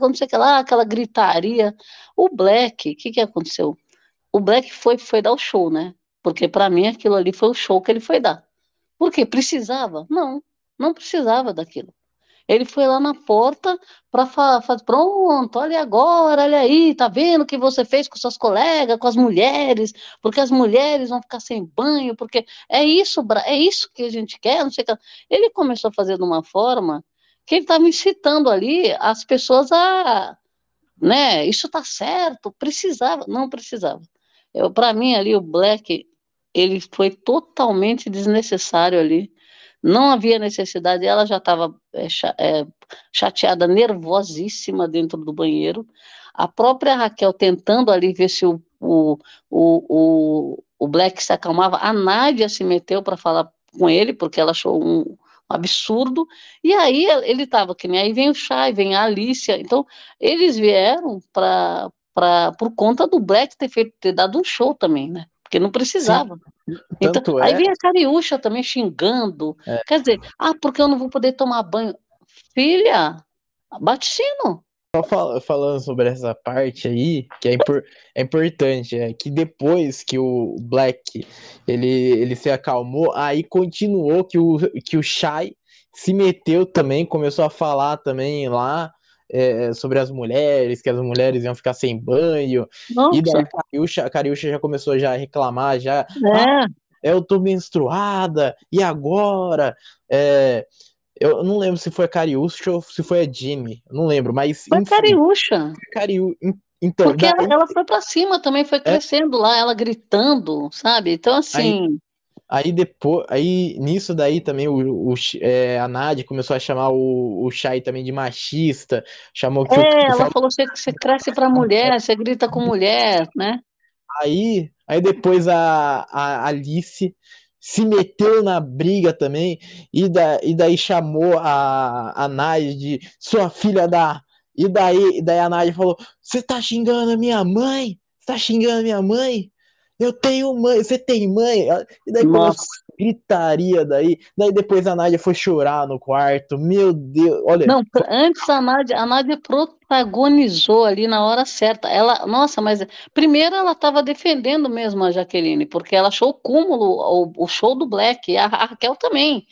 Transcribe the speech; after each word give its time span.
não 0.00 0.14
sei 0.14 0.26
o 0.26 0.30
que 0.30 0.36
lá, 0.36 0.58
aquela 0.58 0.84
gritaria. 0.84 1.74
O 2.16 2.28
Black, 2.34 2.90
o 2.92 2.96
que, 2.96 3.10
que 3.12 3.20
aconteceu? 3.20 3.76
O 4.32 4.40
Black 4.40 4.72
foi, 4.72 4.98
foi 4.98 5.22
dar 5.22 5.32
o 5.32 5.38
show, 5.38 5.70
né? 5.70 5.94
Porque 6.22 6.48
para 6.48 6.70
mim 6.70 6.86
aquilo 6.88 7.14
ali 7.14 7.32
foi 7.32 7.48
o 7.50 7.54
show 7.54 7.80
que 7.80 7.90
ele 7.90 8.00
foi 8.00 8.20
dar. 8.20 8.44
Por 8.98 9.12
quê? 9.12 9.24
Precisava? 9.24 10.06
Não, 10.10 10.42
não 10.78 10.92
precisava 10.92 11.52
daquilo. 11.52 11.94
Ele 12.48 12.64
foi 12.64 12.86
lá 12.86 12.98
na 12.98 13.14
porta 13.14 13.78
para 14.10 14.24
falar, 14.24 14.62
pronto, 14.84 15.58
olha 15.58 15.82
agora, 15.82 16.44
olha 16.44 16.60
aí, 16.60 16.94
tá 16.94 17.06
vendo 17.06 17.42
o 17.42 17.46
que 17.46 17.58
você 17.58 17.84
fez 17.84 18.08
com 18.08 18.16
seus 18.16 18.38
colegas, 18.38 18.98
com 18.98 19.06
as 19.06 19.16
mulheres, 19.16 19.92
porque 20.22 20.40
as 20.40 20.50
mulheres 20.50 21.10
vão 21.10 21.20
ficar 21.20 21.40
sem 21.40 21.66
banho, 21.66 22.16
porque 22.16 22.46
é 22.70 22.82
isso, 22.82 23.22
é 23.44 23.54
isso 23.54 23.90
que 23.92 24.02
a 24.02 24.10
gente 24.10 24.40
quer, 24.40 24.64
não 24.64 24.70
sei 24.70 24.82
que. 24.82 24.96
Ele 25.28 25.50
começou 25.50 25.90
a 25.90 25.92
fazer 25.92 26.16
de 26.16 26.24
uma 26.24 26.42
forma 26.42 27.04
que 27.44 27.56
ele 27.56 27.64
estava 27.64 27.86
incitando 27.86 28.48
ali 28.50 28.94
as 28.98 29.24
pessoas 29.24 29.70
a, 29.70 30.36
né, 31.00 31.46
isso 31.46 31.68
tá 31.68 31.84
certo, 31.84 32.50
precisava, 32.52 33.26
não 33.28 33.48
precisava. 33.50 34.00
Para 34.74 34.92
mim 34.92 35.14
ali 35.14 35.34
o 35.34 35.40
Black, 35.40 36.06
ele 36.54 36.80
foi 36.92 37.10
totalmente 37.10 38.10
desnecessário 38.10 38.98
ali 38.98 39.32
não 39.82 40.10
havia 40.10 40.38
necessidade, 40.38 41.06
ela 41.06 41.24
já 41.24 41.36
estava 41.36 41.74
é, 41.92 42.06
é, 42.38 42.66
chateada, 43.12 43.66
nervosíssima 43.66 44.88
dentro 44.88 45.24
do 45.24 45.32
banheiro. 45.32 45.86
A 46.34 46.48
própria 46.48 46.96
Raquel 46.96 47.32
tentando 47.32 47.90
ali 47.90 48.12
ver 48.12 48.28
se 48.28 48.44
o, 48.46 48.60
o, 48.80 49.18
o, 49.50 50.62
o, 50.78 50.88
Black 50.88 51.22
se 51.22 51.32
acalmava. 51.32 51.78
A 51.78 51.92
Nádia 51.92 52.48
se 52.48 52.64
meteu 52.64 53.02
para 53.02 53.16
falar 53.16 53.50
com 53.78 53.88
ele, 53.88 54.12
porque 54.12 54.40
ela 54.40 54.50
achou 54.52 54.82
um, 54.82 55.00
um 55.00 55.16
absurdo. 55.48 56.26
E 56.62 56.72
aí 56.74 57.06
ele 57.24 57.44
estava 57.44 57.74
que 57.74 57.88
nem 57.88 58.00
aí 58.00 58.12
vem 58.12 58.30
o 58.30 58.34
Chay, 58.34 58.72
vem 58.72 58.94
a 58.94 59.04
Alicia. 59.04 59.58
Então, 59.60 59.86
eles 60.20 60.56
vieram 60.56 61.20
para 61.32 61.90
por 62.58 62.74
conta 62.74 63.06
do 63.06 63.20
Black 63.20 63.56
ter 63.56 63.68
feito 63.68 63.92
ter 64.00 64.12
dado 64.12 64.38
um 64.38 64.44
show 64.44 64.74
também, 64.74 65.10
né? 65.10 65.26
porque 65.48 65.58
não 65.58 65.70
precisava. 65.70 66.38
Sim, 66.68 66.76
então, 67.00 67.38
é... 67.40 67.44
Aí 67.44 67.54
vem 67.54 67.70
a 67.70 67.76
Cariúcha 67.80 68.38
também 68.38 68.62
xingando. 68.62 69.56
É. 69.66 69.80
Quer 69.86 70.00
dizer, 70.00 70.20
ah, 70.38 70.52
porque 70.60 70.80
eu 70.80 70.88
não 70.88 70.98
vou 70.98 71.08
poder 71.08 71.32
tomar 71.32 71.62
banho. 71.62 71.94
Filha, 72.54 73.16
bate 73.80 74.06
sino. 74.06 74.62
Só 74.94 75.02
falando 75.40 75.80
sobre 75.80 76.08
essa 76.08 76.34
parte 76.34 76.88
aí, 76.88 77.26
que 77.40 77.48
é, 77.48 77.54
impor, 77.54 77.82
é 78.14 78.22
importante, 78.22 78.98
é 78.98 79.12
que 79.12 79.30
depois 79.30 80.02
que 80.02 80.18
o 80.18 80.56
Black 80.60 81.26
ele, 81.66 81.86
ele 81.86 82.34
se 82.34 82.50
acalmou, 82.50 83.12
aí 83.14 83.44
continuou 83.44 84.24
que 84.24 84.38
o, 84.38 84.58
que 84.84 84.96
o 84.96 85.02
Shai 85.02 85.52
se 85.94 86.14
meteu 86.14 86.64
também, 86.64 87.04
começou 87.04 87.44
a 87.44 87.50
falar 87.50 87.98
também 87.98 88.48
lá, 88.48 88.92
é, 89.30 89.72
sobre 89.72 89.98
as 89.98 90.10
mulheres, 90.10 90.80
que 90.80 90.90
as 90.90 90.98
mulheres 90.98 91.44
iam 91.44 91.54
ficar 91.54 91.74
sem 91.74 91.98
banho. 91.98 92.66
Nossa. 92.94 93.18
E 93.18 93.22
daí 93.22 93.42
a 93.42 93.46
Cariúcha, 93.46 94.04
a 94.04 94.10
Cariúcha 94.10 94.48
já 94.48 94.58
começou 94.58 94.98
já 94.98 95.12
a 95.12 95.16
reclamar, 95.16 95.78
já. 95.78 96.06
É. 96.24 96.32
Ah, 96.32 96.66
eu 97.02 97.22
tô 97.22 97.38
menstruada, 97.38 98.56
e 98.72 98.82
agora? 98.82 99.76
É, 100.10 100.66
eu 101.20 101.42
não 101.44 101.58
lembro 101.58 101.76
se 101.76 101.90
foi 101.90 102.04
a 102.04 102.08
Cariúcha 102.08 102.70
ou 102.70 102.82
se 102.82 103.02
foi 103.02 103.20
a 103.20 103.30
Jimmy, 103.30 103.82
não 103.90 104.06
lembro, 104.06 104.32
mas. 104.32 104.64
Foi 104.68 104.78
enfim, 104.78 104.90
Cariúcha. 104.90 105.72
Cariú... 105.92 106.34
Então, 106.80 107.06
Porque 107.06 107.26
daí... 107.26 107.34
ela, 107.44 107.54
ela, 107.54 107.66
foi 107.66 107.84
para 107.84 108.00
cima 108.00 108.40
também, 108.40 108.64
foi 108.64 108.78
é. 108.78 108.80
crescendo 108.80 109.36
é... 109.38 109.40
lá, 109.40 109.58
ela 109.58 109.74
gritando, 109.74 110.68
sabe? 110.72 111.12
Então, 111.12 111.34
assim. 111.34 111.88
Aí, 111.88 111.98
Aí 112.48 112.72
depois, 112.72 113.26
aí 113.28 113.76
nisso 113.78 114.14
daí 114.14 114.40
também 114.40 114.68
o, 114.68 115.10
o 115.10 115.14
é, 115.40 115.78
a 115.78 115.86
Nádia 115.86 116.24
começou 116.24 116.56
a 116.56 116.58
chamar 116.58 116.88
o, 116.90 117.46
o 117.46 117.50
também 117.84 118.02
de 118.02 118.10
machista, 118.10 119.04
chamou 119.34 119.66
que 119.66 119.78
É, 119.78 119.78
o, 119.78 120.12
ela 120.12 120.30
falou 120.30 120.48
que 120.48 120.66
você 120.74 120.92
cresce 120.92 121.30
para 121.32 121.48
mulher, 121.48 122.00
você 122.00 122.16
grita 122.16 122.48
com 122.48 122.60
mulher, 122.60 123.28
né? 123.36 123.60
Aí, 124.22 124.70
aí 124.86 125.00
depois 125.00 125.46
a, 125.46 126.06
a 126.10 126.46
Alice 126.46 127.14
se 127.60 127.84
meteu 127.84 128.42
na 128.42 128.60
briga 128.60 129.12
também 129.12 129.58
e, 129.92 130.08
da, 130.08 130.40
e 130.42 130.54
daí 130.54 130.76
chamou 130.78 131.38
a, 131.38 132.24
a 132.24 132.28
Nádia 132.28 132.74
de 132.74 133.00
sua 133.18 133.50
filha 133.50 133.86
da 133.86 134.22
e 134.56 134.68
daí, 134.68 135.18
e 135.18 135.22
daí 135.22 135.38
a 135.38 135.48
Nádia 135.48 135.74
falou: 135.74 135.96
"Você 136.20 136.42
tá 136.42 136.60
xingando 136.60 137.12
a 137.12 137.16
minha 137.16 137.44
mãe? 137.44 137.98
Você 138.18 138.26
tá 138.26 138.38
xingando 138.38 138.80
a 138.80 138.82
minha 138.82 139.02
mãe?" 139.02 139.52
Eu 139.98 140.12
tenho 140.12 140.54
mãe, 140.54 140.82
você 140.82 140.96
tem 140.96 141.26
mãe? 141.26 141.66
E 142.06 142.12
daí 142.12 142.24
Nossa. 142.24 142.64
gritaria 142.96 143.84
daí. 143.84 144.18
Daí 144.36 144.52
depois 144.52 144.86
a 144.86 144.94
Nádia 144.94 145.18
foi 145.18 145.34
chorar 145.34 145.88
no 145.88 145.98
quarto. 145.98 146.56
Meu 146.56 146.92
Deus, 146.92 147.42
olha. 147.46 147.66
Não, 147.66 147.82
antes 148.08 148.48
a 148.48 148.60
Nádia, 148.60 148.96
a 148.96 149.04
Nádia 149.04 149.36
protagonizou 149.36 150.84
ali 150.84 151.08
na 151.08 151.24
hora 151.24 151.44
certa. 151.44 151.88
Ela, 151.88 152.26
nossa, 152.26 152.60
mas 152.60 152.86
primeiro 153.12 153.56
ela 153.56 153.72
estava 153.72 154.00
defendendo 154.02 154.68
mesmo 154.68 155.02
a 155.02 155.10
Jaqueline, 155.10 155.66
porque 155.66 155.96
ela 155.96 156.08
achou 156.08 156.28
o 156.28 156.34
cúmulo, 156.34 157.32
o, 157.36 157.44
o 157.44 157.48
show 157.48 157.74
do 157.74 157.86
Black, 157.86 158.30
e 158.30 158.36
a, 158.36 158.44
a 158.44 158.66
Raquel 158.66 158.94
também 158.94 159.46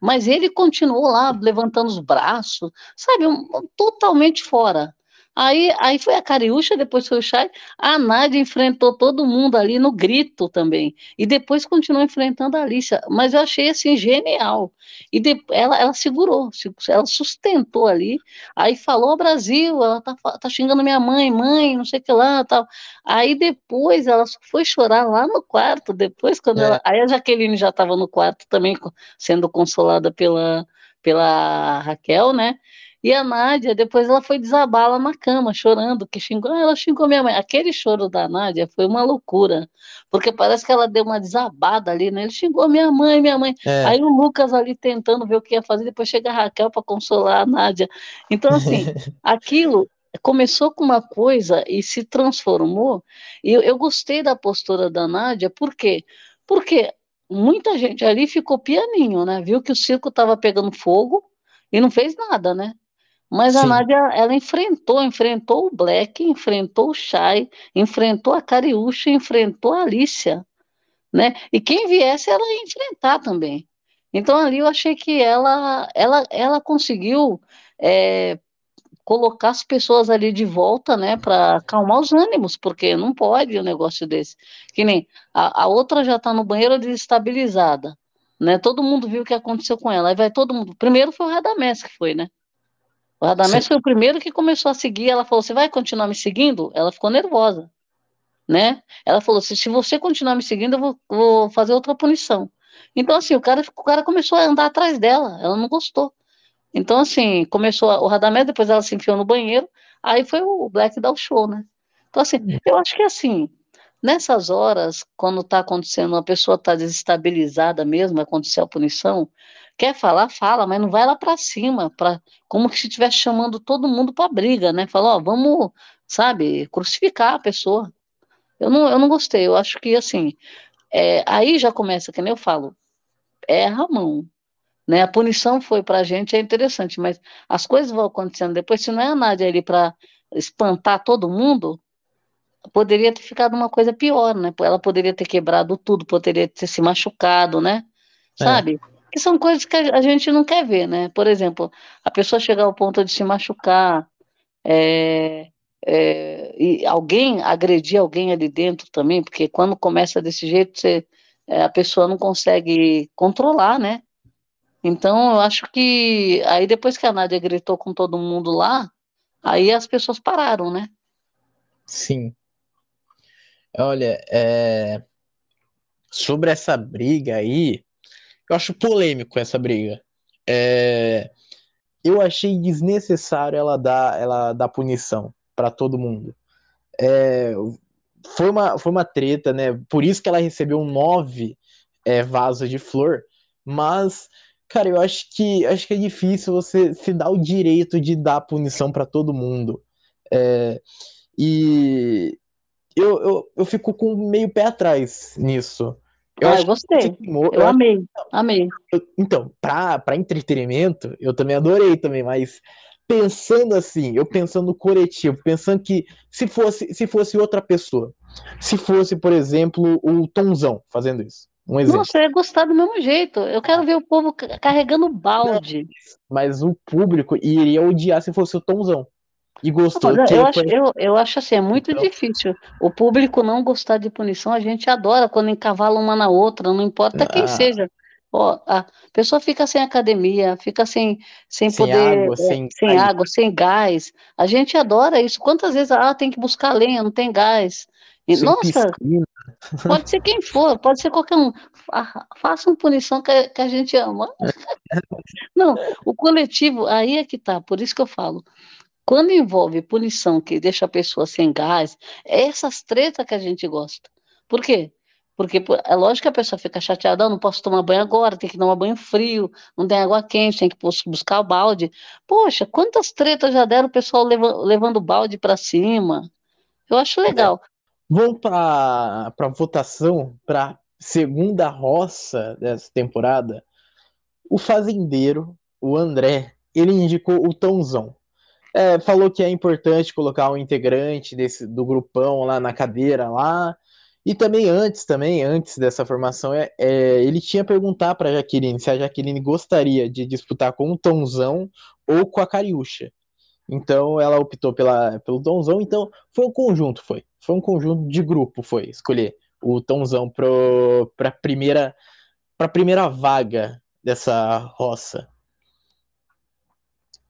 mas 0.00 0.28
ele 0.28 0.48
continuou 0.48 1.08
lá 1.08 1.36
levantando 1.40 1.88
os 1.88 1.98
braços, 1.98 2.70
sabe, 2.96 3.26
um, 3.26 3.48
totalmente 3.76 4.44
fora. 4.44 4.94
Aí, 5.40 5.72
aí 5.78 6.00
foi 6.00 6.16
a 6.16 6.20
Cariúcha, 6.22 6.76
depois 6.76 7.06
foi 7.06 7.18
o 7.18 7.22
Chay. 7.22 7.48
A 7.78 7.96
Nádia 7.96 8.40
enfrentou 8.40 8.98
todo 8.98 9.24
mundo 9.24 9.56
ali 9.56 9.78
no 9.78 9.92
grito 9.92 10.48
também. 10.48 10.96
E 11.16 11.24
depois 11.24 11.64
continuou 11.64 12.04
enfrentando 12.04 12.56
a 12.56 12.62
Alicia. 12.62 13.00
Mas 13.08 13.34
eu 13.34 13.40
achei 13.40 13.68
assim 13.68 13.96
genial. 13.96 14.72
E 15.12 15.20
de, 15.20 15.40
ela, 15.52 15.78
ela 15.78 15.92
segurou, 15.94 16.50
ela 16.88 17.06
sustentou 17.06 17.86
ali. 17.86 18.18
Aí 18.56 18.74
falou: 18.74 19.16
Brasil, 19.16 19.76
ela 19.76 20.00
tá, 20.00 20.16
tá 20.40 20.48
xingando 20.50 20.82
minha 20.82 20.98
mãe, 20.98 21.30
mãe, 21.30 21.76
não 21.76 21.84
sei 21.84 22.00
o 22.00 22.02
que 22.02 22.12
lá. 22.12 22.44
tal. 22.44 22.66
Aí 23.04 23.36
depois 23.36 24.08
ela 24.08 24.24
foi 24.50 24.64
chorar 24.64 25.04
lá 25.04 25.24
no 25.28 25.40
quarto. 25.40 25.92
Depois, 25.92 26.40
quando 26.40 26.62
é. 26.62 26.64
ela. 26.64 26.80
Aí 26.84 27.00
a 27.00 27.06
Jaqueline 27.06 27.56
já 27.56 27.68
estava 27.68 27.96
no 27.96 28.08
quarto 28.08 28.44
também, 28.48 28.76
sendo 29.16 29.48
consolada 29.48 30.10
pela, 30.10 30.66
pela 31.00 31.78
Raquel, 31.78 32.32
né? 32.32 32.56
E 33.08 33.12
a 33.14 33.24
Nádia, 33.24 33.74
depois 33.74 34.06
ela 34.06 34.20
foi 34.20 34.38
desabar 34.38 34.90
lá 34.90 34.98
na 34.98 35.14
cama, 35.14 35.54
chorando, 35.54 36.06
que 36.06 36.20
xingou, 36.20 36.54
ela 36.54 36.76
xingou 36.76 37.08
minha 37.08 37.22
mãe. 37.22 37.34
Aquele 37.34 37.72
choro 37.72 38.06
da 38.06 38.28
Nádia 38.28 38.68
foi 38.68 38.84
uma 38.84 39.02
loucura, 39.02 39.66
porque 40.10 40.30
parece 40.30 40.66
que 40.66 40.70
ela 40.70 40.86
deu 40.86 41.04
uma 41.04 41.18
desabada 41.18 41.90
ali, 41.90 42.10
né? 42.10 42.24
Ele 42.24 42.30
xingou 42.30 42.68
minha 42.68 42.92
mãe, 42.92 43.22
minha 43.22 43.38
mãe. 43.38 43.54
É. 43.64 43.86
Aí 43.86 44.02
o 44.02 44.10
Lucas 44.10 44.52
ali 44.52 44.76
tentando 44.76 45.26
ver 45.26 45.36
o 45.36 45.40
que 45.40 45.54
ia 45.54 45.62
fazer, 45.62 45.84
depois 45.84 46.06
chega 46.06 46.28
a 46.28 46.34
Raquel 46.34 46.70
para 46.70 46.82
consolar 46.82 47.40
a 47.40 47.46
Nádia. 47.46 47.88
Então, 48.30 48.54
assim, 48.54 48.84
aquilo 49.24 49.88
começou 50.20 50.70
com 50.70 50.84
uma 50.84 51.00
coisa 51.00 51.64
e 51.66 51.82
se 51.82 52.04
transformou. 52.04 53.02
E 53.42 53.54
eu, 53.54 53.62
eu 53.62 53.78
gostei 53.78 54.22
da 54.22 54.36
postura 54.36 54.90
da 54.90 55.08
Nádia, 55.08 55.48
por 55.48 55.74
quê? 55.74 56.04
Porque 56.46 56.92
muita 57.30 57.78
gente 57.78 58.04
ali 58.04 58.26
ficou 58.26 58.58
pianinho, 58.58 59.24
né? 59.24 59.40
Viu 59.40 59.62
que 59.62 59.72
o 59.72 59.76
circo 59.76 60.10
estava 60.10 60.36
pegando 60.36 60.70
fogo 60.70 61.24
e 61.72 61.80
não 61.80 61.90
fez 61.90 62.14
nada, 62.14 62.54
né? 62.54 62.74
Mas 63.30 63.52
Sim. 63.54 63.60
a 63.60 63.66
Nádia, 63.66 64.10
ela 64.14 64.34
enfrentou, 64.34 65.02
enfrentou 65.02 65.66
o 65.66 65.70
Black, 65.74 66.24
enfrentou 66.24 66.90
o 66.90 66.94
Shai, 66.94 67.48
enfrentou 67.74 68.32
a 68.32 68.40
Cariúcha, 68.40 69.10
enfrentou 69.10 69.74
a 69.74 69.82
Alicia, 69.82 70.46
né? 71.12 71.34
E 71.52 71.60
quem 71.60 71.86
viesse, 71.88 72.30
ela 72.30 72.42
ia 72.42 72.62
enfrentar 72.62 73.18
também. 73.18 73.68
Então 74.12 74.38
ali 74.38 74.58
eu 74.58 74.66
achei 74.66 74.94
que 74.94 75.22
ela, 75.22 75.86
ela, 75.94 76.24
ela 76.30 76.60
conseguiu 76.60 77.40
é, 77.78 78.38
colocar 79.04 79.50
as 79.50 79.62
pessoas 79.62 80.10
ali 80.10 80.32
de 80.32 80.44
volta, 80.44 80.96
né, 80.96 81.16
para 81.16 81.56
acalmar 81.56 82.00
os 82.00 82.12
ânimos, 82.12 82.56
porque 82.56 82.96
não 82.96 83.14
pode 83.14 83.58
um 83.58 83.62
negócio 83.62 84.06
desse. 84.06 84.36
Que 84.74 84.84
nem 84.84 85.06
a, 85.34 85.64
a 85.64 85.66
outra 85.66 86.04
já 86.04 86.16
está 86.16 86.32
no 86.32 86.44
banheiro 86.44 86.78
desestabilizada, 86.78 87.96
né? 88.40 88.58
Todo 88.58 88.82
mundo 88.82 89.08
viu 89.08 89.22
o 89.22 89.24
que 89.24 89.34
aconteceu 89.34 89.76
com 89.78 89.90
ela. 89.90 90.10
Aí 90.10 90.14
vai 90.14 90.30
todo 90.30 90.54
mundo. 90.54 90.74
Primeiro 90.76 91.12
foi 91.12 91.26
o 91.26 91.30
Radamés 91.30 91.82
que 91.82 91.90
foi, 91.96 92.14
né? 92.14 92.28
O 93.20 93.26
Radamés 93.26 93.64
Sim. 93.64 93.68
foi 93.68 93.76
o 93.78 93.82
primeiro 93.82 94.20
que 94.20 94.32
começou 94.32 94.70
a 94.70 94.74
seguir. 94.74 95.10
Ela 95.10 95.24
falou: 95.24 95.42
Você 95.42 95.54
vai 95.54 95.68
continuar 95.68 96.06
me 96.08 96.14
seguindo? 96.14 96.70
Ela 96.74 96.92
ficou 96.92 97.10
nervosa. 97.10 97.70
né? 98.48 98.82
Ela 99.04 99.20
falou 99.20 99.40
assim, 99.40 99.56
se 99.56 99.68
você 99.68 99.98
continuar 99.98 100.34
me 100.34 100.42
seguindo, 100.42 100.74
eu 100.74 100.80
vou, 100.80 101.00
vou 101.08 101.50
fazer 101.50 101.72
outra 101.74 101.94
punição. 101.94 102.50
Então, 102.96 103.16
assim, 103.16 103.34
o 103.36 103.40
cara, 103.40 103.62
o 103.76 103.84
cara 103.84 104.02
começou 104.04 104.38
a 104.38 104.44
andar 104.44 104.66
atrás 104.66 104.98
dela, 104.98 105.38
ela 105.42 105.56
não 105.56 105.68
gostou. 105.68 106.12
Então, 106.74 106.98
assim, 107.00 107.44
começou 107.46 107.90
o 107.90 108.06
radamés, 108.08 108.46
depois 108.46 108.70
ela 108.70 108.82
se 108.82 108.94
enfiou 108.94 109.16
no 109.16 109.24
banheiro, 109.24 109.68
aí 110.02 110.24
foi 110.24 110.42
o 110.42 110.68
Black 110.70 111.00
dar 111.00 111.12
o 111.12 111.16
show, 111.16 111.46
né? 111.48 111.64
Então, 112.10 112.22
assim, 112.22 112.38
eu 112.66 112.78
acho 112.78 112.96
que 112.96 113.02
assim, 113.02 113.50
nessas 114.02 114.50
horas, 114.50 115.04
quando 115.16 115.40
está 115.40 115.60
acontecendo, 115.60 116.12
uma 116.14 116.22
pessoa 116.22 116.54
está 116.56 116.74
desestabilizada 116.74 117.84
mesmo, 117.84 118.20
acontecer 118.20 118.60
a 118.60 118.66
punição, 118.66 119.28
quer 119.76 119.94
falar, 119.94 120.28
fala, 120.28 120.66
mas 120.66 120.80
não 120.80 120.90
vai 120.90 121.06
lá 121.06 121.16
para 121.16 121.36
cima, 121.36 121.90
para 121.90 122.20
como 122.48 122.68
se 122.70 122.88
estivesse 122.88 123.18
chamando 123.18 123.60
todo 123.60 123.88
mundo 123.88 124.12
para 124.12 124.32
briga, 124.32 124.72
né? 124.72 124.86
Falar, 124.86 125.16
ó, 125.16 125.20
vamos, 125.20 125.70
sabe, 126.06 126.66
crucificar 126.68 127.34
a 127.34 127.38
pessoa. 127.38 127.92
Eu 128.60 128.70
não, 128.70 128.88
eu 128.88 128.98
não 128.98 129.08
gostei, 129.08 129.46
eu 129.46 129.56
acho 129.56 129.78
que 129.80 129.94
assim, 129.96 130.34
é, 130.92 131.24
aí 131.26 131.58
já 131.58 131.72
começa, 131.72 132.12
que 132.12 132.22
nem 132.22 132.32
eu 132.32 132.36
falo, 132.36 132.76
erra 133.48 133.84
a 133.84 133.88
mão. 133.88 134.26
Né? 134.86 135.02
A 135.02 135.08
punição 135.08 135.60
foi 135.60 135.82
para 135.82 135.98
a 135.98 136.02
gente, 136.02 136.34
é 136.34 136.40
interessante, 136.40 136.98
mas 137.00 137.20
as 137.48 137.66
coisas 137.66 137.92
vão 137.92 138.06
acontecendo 138.06 138.54
depois. 138.54 138.80
Se 138.80 138.90
não 138.90 139.02
é 139.02 139.08
a 139.08 139.14
Nádia 139.14 139.46
ali 139.46 139.62
para 139.62 139.94
espantar 140.32 141.04
todo 141.04 141.28
mundo, 141.28 141.80
poderia 142.72 143.12
ter 143.12 143.22
ficado 143.22 143.54
uma 143.56 143.68
coisa 143.68 143.92
pior, 143.92 144.34
né? 144.34 144.52
Ela 144.60 144.78
poderia 144.78 145.14
ter 145.14 145.26
quebrado 145.26 145.76
tudo, 145.76 146.04
poderia 146.04 146.48
ter 146.48 146.66
se 146.66 146.80
machucado, 146.80 147.60
né? 147.60 147.84
É. 148.40 148.44
Sabe? 148.44 148.80
Que 149.12 149.18
são 149.18 149.38
coisas 149.38 149.64
que 149.64 149.76
a 149.76 150.00
gente 150.00 150.30
não 150.30 150.44
quer 150.44 150.66
ver, 150.66 150.86
né? 150.86 151.08
Por 151.10 151.26
exemplo, 151.26 151.70
a 152.04 152.10
pessoa 152.10 152.40
chegar 152.40 152.64
ao 152.64 152.74
ponto 152.74 153.04
de 153.04 153.10
se 153.10 153.24
machucar, 153.24 154.06
é, 154.64 155.48
é, 155.86 156.54
e 156.58 156.84
alguém 156.86 157.42
agredir 157.42 157.98
alguém 157.98 158.32
ali 158.32 158.48
dentro 158.48 158.90
também, 158.90 159.22
porque 159.22 159.48
quando 159.48 159.76
começa 159.76 160.20
desse 160.20 160.46
jeito, 160.46 160.78
você, 160.78 161.06
é, 161.46 161.62
a 161.62 161.68
pessoa 161.68 162.06
não 162.06 162.18
consegue 162.18 163.10
controlar, 163.14 163.78
né? 163.78 164.02
Então, 164.82 165.32
eu 165.32 165.40
acho 165.40 165.70
que 165.72 166.42
aí 166.46 166.66
depois 166.66 166.96
que 166.96 167.06
a 167.06 167.12
Nádia 167.12 167.38
gritou 167.38 167.76
com 167.76 167.92
todo 167.92 168.18
mundo 168.18 168.50
lá, 168.50 168.90
aí 169.42 169.72
as 169.72 169.86
pessoas 169.86 170.18
pararam, 170.20 170.70
né? 170.70 170.88
Sim. 171.86 172.34
Olha, 173.78 174.20
é... 174.30 175.02
sobre 176.10 176.50
essa 176.50 176.76
briga 176.76 177.36
aí, 177.36 177.84
eu 178.50 178.56
acho 178.56 178.74
polêmico 178.74 179.38
essa 179.38 179.58
briga. 179.58 180.02
É... 180.48 181.30
Eu 182.02 182.20
achei 182.20 182.58
desnecessário 182.58 183.58
ela 183.58 183.76
dar, 183.76 184.20
ela 184.20 184.52
dar 184.52 184.68
punição 184.68 185.32
para 185.54 185.70
todo 185.70 185.98
mundo. 185.98 186.34
É... 187.00 187.52
Foi, 188.36 188.50
uma, 188.50 188.78
foi 188.78 188.90
uma 188.90 189.04
treta, 189.04 189.52
né? 189.52 189.80
Por 189.88 190.04
isso 190.04 190.22
que 190.22 190.28
ela 190.28 190.38
recebeu 190.38 190.84
nove 190.84 191.56
é, 192.04 192.22
vasos 192.22 192.68
de 192.68 192.78
flor, 192.78 193.22
mas 193.64 194.28
Cara, 194.68 194.90
eu 194.90 195.00
acho 195.00 195.30
que 195.34 195.64
acho 195.64 195.86
que 195.86 195.94
é 195.94 195.96
difícil 195.96 196.52
você 196.52 196.92
se 196.92 197.12
dar 197.14 197.30
o 197.30 197.38
direito 197.38 197.98
de 197.98 198.14
dar 198.14 198.42
punição 198.42 198.92
para 198.92 199.06
todo 199.06 199.32
mundo. 199.32 199.82
É, 200.30 200.80
e 201.38 202.38
eu, 202.98 203.20
eu, 203.22 203.50
eu 203.56 203.64
fico 203.64 203.94
com 203.94 204.28
meio 204.28 204.48
pé 204.48 204.66
atrás 204.66 205.34
nisso. 205.38 205.96
Eu, 206.40 206.48
ah, 206.48 206.60
eu 206.60 206.64
gostei. 206.64 207.16
eu, 207.20 207.50
eu 207.52 207.66
amei, 207.66 208.04
amei. 208.32 208.68
Então, 209.16 209.50
para 209.60 210.16
entretenimento, 210.16 211.16
eu 211.18 211.34
também 211.34 211.56
adorei 211.56 211.96
também, 211.96 212.22
mas 212.22 212.60
pensando 213.08 213.74
assim, 213.74 214.16
eu 214.16 214.24
pensando 214.24 214.66
no 214.66 214.74
coletivo, 214.74 215.38
pensando 215.42 215.82
que 215.82 216.04
se 216.30 216.46
fosse, 216.46 216.92
se 216.92 217.06
fosse 217.06 217.38
outra 217.38 217.60
pessoa, 217.60 218.12
se 218.60 218.76
fosse, 218.76 219.16
por 219.16 219.32
exemplo, 219.32 219.98
o 220.02 220.28
Tonzão 220.28 220.82
fazendo 220.90 221.22
isso, 221.22 221.48
um 221.66 221.80
exemplo. 221.80 221.98
Nossa, 221.98 222.18
eu 222.18 222.22
ia 222.22 222.30
gostar 222.30 222.66
do 222.66 222.74
mesmo 222.74 223.00
jeito. 223.00 223.40
Eu 223.40 223.62
quero 223.62 223.84
ver 223.84 223.96
o 223.96 224.06
povo 224.06 224.32
carregando 224.60 225.08
balde. 225.08 225.88
Mas 226.30 226.62
o 226.62 226.76
público 226.84 227.36
iria 227.36 227.82
odiar 227.82 228.22
se 228.22 228.32
fosse 228.32 228.56
o 228.56 228.60
Tomzão. 228.60 229.06
E 229.62 229.70
gostou. 229.70 230.12
Não, 230.14 230.24
eu, 230.30 230.46
acho, 230.46 230.60
eu, 230.60 230.92
eu 230.96 231.16
acho 231.16 231.38
assim, 231.38 231.56
é 231.56 231.60
muito 231.60 231.90
então... 231.90 232.02
difícil. 232.02 232.54
O 232.80 232.90
público 232.90 233.42
não 233.42 233.62
gostar 233.62 233.98
de 233.98 234.10
punição, 234.10 234.52
a 234.52 234.60
gente 234.60 234.88
adora 234.88 235.28
quando 235.28 235.50
encavalam 235.50 236.02
uma 236.02 236.14
na 236.14 236.28
outra, 236.28 236.72
não 236.72 236.82
importa 236.82 237.24
ah. 237.24 237.26
quem 237.26 237.46
seja. 237.46 237.90
Ó, 238.30 238.58
a 238.66 238.84
pessoa 239.12 239.40
fica 239.40 239.66
sem 239.66 239.82
academia, 239.82 240.56
fica 240.58 240.84
sem, 240.84 241.18
sem, 241.48 241.70
sem 241.70 241.86
poder, 241.86 242.24
água, 242.24 242.34
é, 242.34 242.36
sem, 242.36 242.68
sem 242.70 242.98
água, 242.98 243.26
sem 243.26 243.54
gás. 243.54 244.12
A 244.36 244.46
gente 244.46 244.76
adora 244.76 245.20
isso. 245.20 245.40
Quantas 245.40 245.74
vezes 245.74 245.90
ah, 245.90 246.14
tem 246.14 246.30
que 246.30 246.38
buscar 246.38 246.74
lenha, 246.74 247.02
não 247.02 247.10
tem 247.10 247.32
gás. 247.32 247.86
E, 248.28 248.36
nossa, 248.42 248.92
piscina. 248.92 249.26
pode 249.86 250.10
ser 250.10 250.20
quem 250.20 250.42
for, 250.42 250.78
pode 250.78 251.00
ser 251.00 251.10
qualquer 251.10 251.36
um. 251.36 251.50
Façam 252.36 252.76
punição 252.76 253.22
que, 253.22 253.48
que 253.48 253.62
a 253.62 253.68
gente 253.68 253.96
ama. 253.96 254.28
Não, 255.56 255.74
o 256.04 256.14
coletivo, 256.14 256.86
aí 256.86 257.16
é 257.16 257.24
que 257.24 257.38
tá, 257.38 257.58
por 257.62 257.80
isso 257.80 257.94
que 257.94 258.02
eu 258.02 258.06
falo. 258.06 258.44
Quando 259.08 259.30
envolve 259.30 259.80
punição 259.80 260.38
que 260.38 260.60
deixa 260.60 260.84
a 260.84 260.88
pessoa 260.88 261.24
sem 261.24 261.50
gás, 261.50 261.96
é 262.26 262.42
essas 262.42 262.82
tretas 262.82 263.24
que 263.24 263.34
a 263.34 263.38
gente 263.38 263.66
gosta. 263.66 264.10
Por 264.46 264.60
quê? 264.60 264.92
Porque 265.34 265.64
é 265.86 265.96
lógico 265.96 266.24
que 266.24 266.28
a 266.28 266.32
pessoa 266.32 266.58
fica 266.58 266.78
chateada, 266.78 267.24
oh, 267.24 267.30
não 267.30 267.38
posso 267.38 267.62
tomar 267.62 267.80
banho 267.80 268.02
agora, 268.02 268.36
tem 268.36 268.50
que 268.50 268.58
tomar 268.58 268.76
banho 268.76 268.96
frio, 268.96 269.50
não 269.74 269.88
tem 269.88 269.98
água 269.98 270.22
quente, 270.22 270.58
tem 270.58 270.68
que 270.68 270.76
buscar 271.06 271.40
o 271.40 271.44
balde. 271.44 271.90
Poxa, 272.26 272.66
quantas 272.66 273.10
tretas 273.10 273.54
já 273.54 273.64
deram 273.64 273.88
o 273.88 273.90
pessoal 273.90 274.24
levando, 274.24 274.60
levando 274.60 275.00
balde 275.00 275.38
para 275.38 275.56
cima? 275.56 276.30
Eu 276.90 276.98
acho 276.98 277.22
legal. 277.22 277.62
Vamos 278.10 278.38
para 278.42 279.32
a 279.34 279.48
votação 279.56 280.36
para 280.44 280.78
segunda 281.00 281.70
roça 281.70 282.58
dessa 282.60 282.90
temporada. 282.92 283.64
O 284.50 284.58
fazendeiro, 284.58 285.56
o 285.80 285.96
André, 285.96 286.52
ele 286.74 286.92
indicou 286.92 287.48
o 287.48 287.54
Tãozão. 287.54 288.14
É, 288.74 289.00
falou 289.00 289.30
que 289.30 289.42
é 289.42 289.48
importante 289.48 290.14
colocar 290.14 290.50
um 290.50 290.56
integrante 290.56 291.34
desse, 291.34 291.66
do 291.66 291.84
grupão 291.84 292.44
lá 292.44 292.60
na 292.60 292.72
cadeira 292.72 293.28
lá. 293.28 293.76
E 294.26 294.34
também 294.34 294.68
antes, 294.68 295.04
também 295.04 295.42
antes 295.42 295.78
dessa 295.78 296.04
formação, 296.04 296.52
é, 296.52 296.70
é 296.78 297.24
ele 297.24 297.40
tinha 297.40 297.64
perguntar 297.64 298.14
para 298.14 298.28
a 298.28 298.32
Jaqueline 298.34 298.78
se 298.78 298.90
a 298.90 298.98
Jaqueline 298.98 299.40
gostaria 299.40 300.08
de 300.10 300.26
disputar 300.26 300.72
com 300.74 300.92
o 300.92 300.98
Tãozão 300.98 301.70
ou 302.06 302.26
com 302.26 302.40
a 302.40 302.46
Cariúcha. 302.46 303.10
Então 303.68 304.20
ela 304.20 304.38
optou 304.38 304.72
pela, 304.72 305.20
pelo 305.20 305.42
Tonzão, 305.42 305.80
então 305.80 306.10
foi 306.34 306.46
um 306.46 306.52
conjunto, 306.52 307.04
foi. 307.04 307.24
Foi 307.40 307.54
um 307.54 307.60
conjunto 307.60 308.08
de 308.08 308.22
grupo, 308.22 308.62
foi 308.62 308.88
escolher 308.88 309.34
o 309.62 309.80
Tonzão 309.80 310.30
para 310.30 311.30
primeira 311.42 311.94
para 312.56 312.68
primeira 312.68 313.08
vaga 313.08 313.80
dessa 314.02 314.58
roça. 314.76 315.28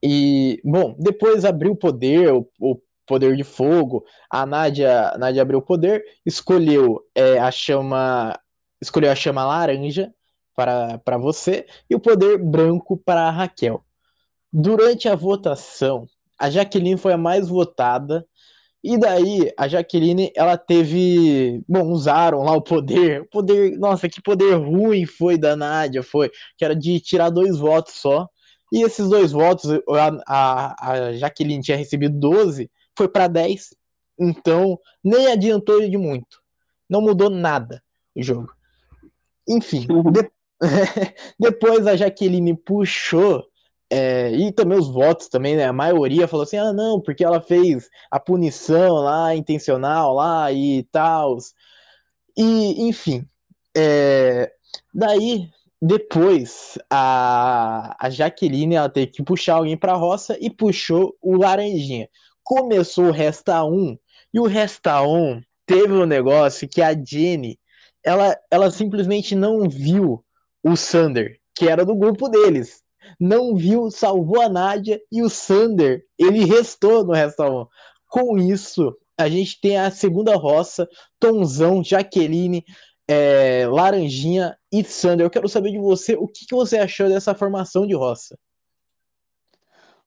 E, 0.03 0.61
bom, 0.65 0.95
depois 0.99 1.45
abriu 1.45 1.73
o 1.73 1.77
poder, 1.77 2.33
o, 2.33 2.81
poder 3.09 3.35
de 3.35 3.43
fogo. 3.43 4.05
A 4.31 4.45
Nádia, 4.47 5.09
a 5.09 5.41
abriu 5.41 5.59
o 5.59 5.63
poder, 5.63 6.05
escolheu 6.25 7.01
é, 7.15 7.39
a 7.39 7.51
chama, 7.51 8.39
escolheu 8.81 9.11
a 9.11 9.17
chama 9.17 9.45
laranja 9.45 10.13
para, 10.55 11.19
você 11.19 11.67
e 11.89 11.95
o 11.95 12.01
poder 12.01 12.39
branco 12.39 12.97
para 12.97 13.31
Raquel. 13.31 13.83
Durante 14.53 15.09
a 15.09 15.15
votação, 15.15 16.07
a 16.39 16.51
Jaqueline 16.51 16.97
foi 16.97 17.13
a 17.13 17.19
mais 17.19 17.49
votada. 17.49 18.27
E 18.83 18.97
daí, 18.97 19.53
a 19.59 19.67
Jaqueline, 19.67 20.31
ela 20.37 20.57
teve. 20.57 21.63
Bom, 21.69 21.91
usaram 21.91 22.43
lá 22.45 22.53
o 22.53 22.63
poder. 22.63 23.23
O 23.23 23.27
poder. 23.27 23.77
Nossa, 23.77 24.09
que 24.09 24.23
poder 24.23 24.55
ruim 24.55 25.05
foi 25.05 25.37
da 25.37 25.57
Nádia, 25.57 26.03
foi. 26.03 26.31
Que 26.57 26.65
era 26.65 26.77
de 26.77 27.01
tirar 27.01 27.31
dois 27.31 27.59
votos 27.59 27.95
só. 27.95 28.29
E 28.73 28.83
esses 28.83 29.09
dois 29.09 29.33
votos, 29.33 29.71
a, 29.89 30.23
a, 30.27 30.91
a 30.91 31.13
Jaqueline 31.15 31.63
tinha 31.63 31.77
recebido 31.77 32.19
12, 32.19 32.71
foi 32.97 33.09
para 33.09 33.27
10. 33.27 33.75
Então, 34.19 34.79
nem 35.03 35.29
adiantou 35.29 35.81
de 35.89 35.97
muito. 35.97 36.43
Não 36.89 37.01
mudou 37.01 37.31
nada 37.31 37.83
o 38.15 38.23
jogo. 38.23 38.53
Enfim, 39.49 39.87
uhum. 39.91 40.11
de... 40.11 40.31
depois 41.39 41.87
a 41.87 41.97
Jaqueline 41.97 42.57
puxou 42.57 43.47
é, 43.91 44.33
e 44.33 44.53
também 44.53 44.79
os 44.79 44.89
votos 44.89 45.29
também, 45.29 45.57
né? 45.57 45.65
A 45.65 45.73
maioria 45.73 46.29
falou 46.29 46.45
assim, 46.45 46.59
ah, 46.59 46.73
não, 46.73 47.01
porque 47.01 47.25
ela 47.25 47.41
fez 47.41 47.89
a 48.11 48.21
punição 48.21 48.97
lá, 48.97 49.35
intencional 49.35 50.15
lá 50.15 50.53
e 50.53 50.83
tal. 50.93 51.39
E, 52.37 52.87
enfim. 52.87 53.27
É, 53.75 54.53
daí, 54.93 55.49
depois, 55.81 56.79
a, 56.91 57.97
a 57.99 58.11
Jaqueline, 58.11 58.75
ela 58.75 58.89
teve 58.89 59.09
que 59.09 59.23
puxar 59.23 59.55
alguém 59.55 59.77
pra 59.77 59.95
roça 59.95 60.37
e 60.41 60.51
puxou 60.51 61.17
o 61.23 61.37
Laranjinha. 61.37 62.09
Começou 62.43 63.07
o 63.07 63.13
Resta 63.13 63.65
1, 63.65 63.97
e 64.35 64.41
o 64.41 64.47
Resta 64.47 65.03
1 65.03 65.43
teve 65.67 65.93
um 65.93 66.07
negócio 66.07 66.69
que 66.69 66.83
a 66.83 66.93
Jenny, 66.93 67.59
ela, 68.05 68.37
ela 68.51 68.71
simplesmente 68.71 69.35
não 69.35 69.69
viu 69.69 70.25
o 70.63 70.77
Sander, 70.77 71.39
que 71.55 71.69
era 71.69 71.85
do 71.85 71.95
grupo 71.95 72.29
deles 72.29 72.83
não 73.19 73.55
viu, 73.55 73.91
salvou 73.91 74.41
a 74.41 74.49
Nádia 74.49 75.01
e 75.11 75.23
o 75.23 75.31
Sander, 75.31 76.05
ele 76.19 76.45
restou 76.45 77.05
no 77.05 77.13
restaurante. 77.13 77.71
Com 78.09 78.39
isso, 78.39 78.97
a 79.17 79.29
gente 79.29 79.61
tem 79.61 79.77
a 79.79 79.91
segunda 79.91 80.35
roça, 80.37 80.89
Tonzão, 81.21 81.83
Jaqueline, 81.85 82.65
é, 83.09 83.67
Laranjinha 83.67 84.57
e 84.71 84.85
Sander. 84.85 85.25
Eu 85.25 85.31
quero 85.31 85.49
saber 85.49 85.73
de 85.73 85.79
você 85.79 86.15
o 86.15 86.29
que, 86.29 86.47
que 86.47 86.55
você 86.55 86.79
achou 86.79 87.09
dessa 87.09 87.35
formação 87.35 87.87
de 87.87 87.95
roça. 87.95 88.39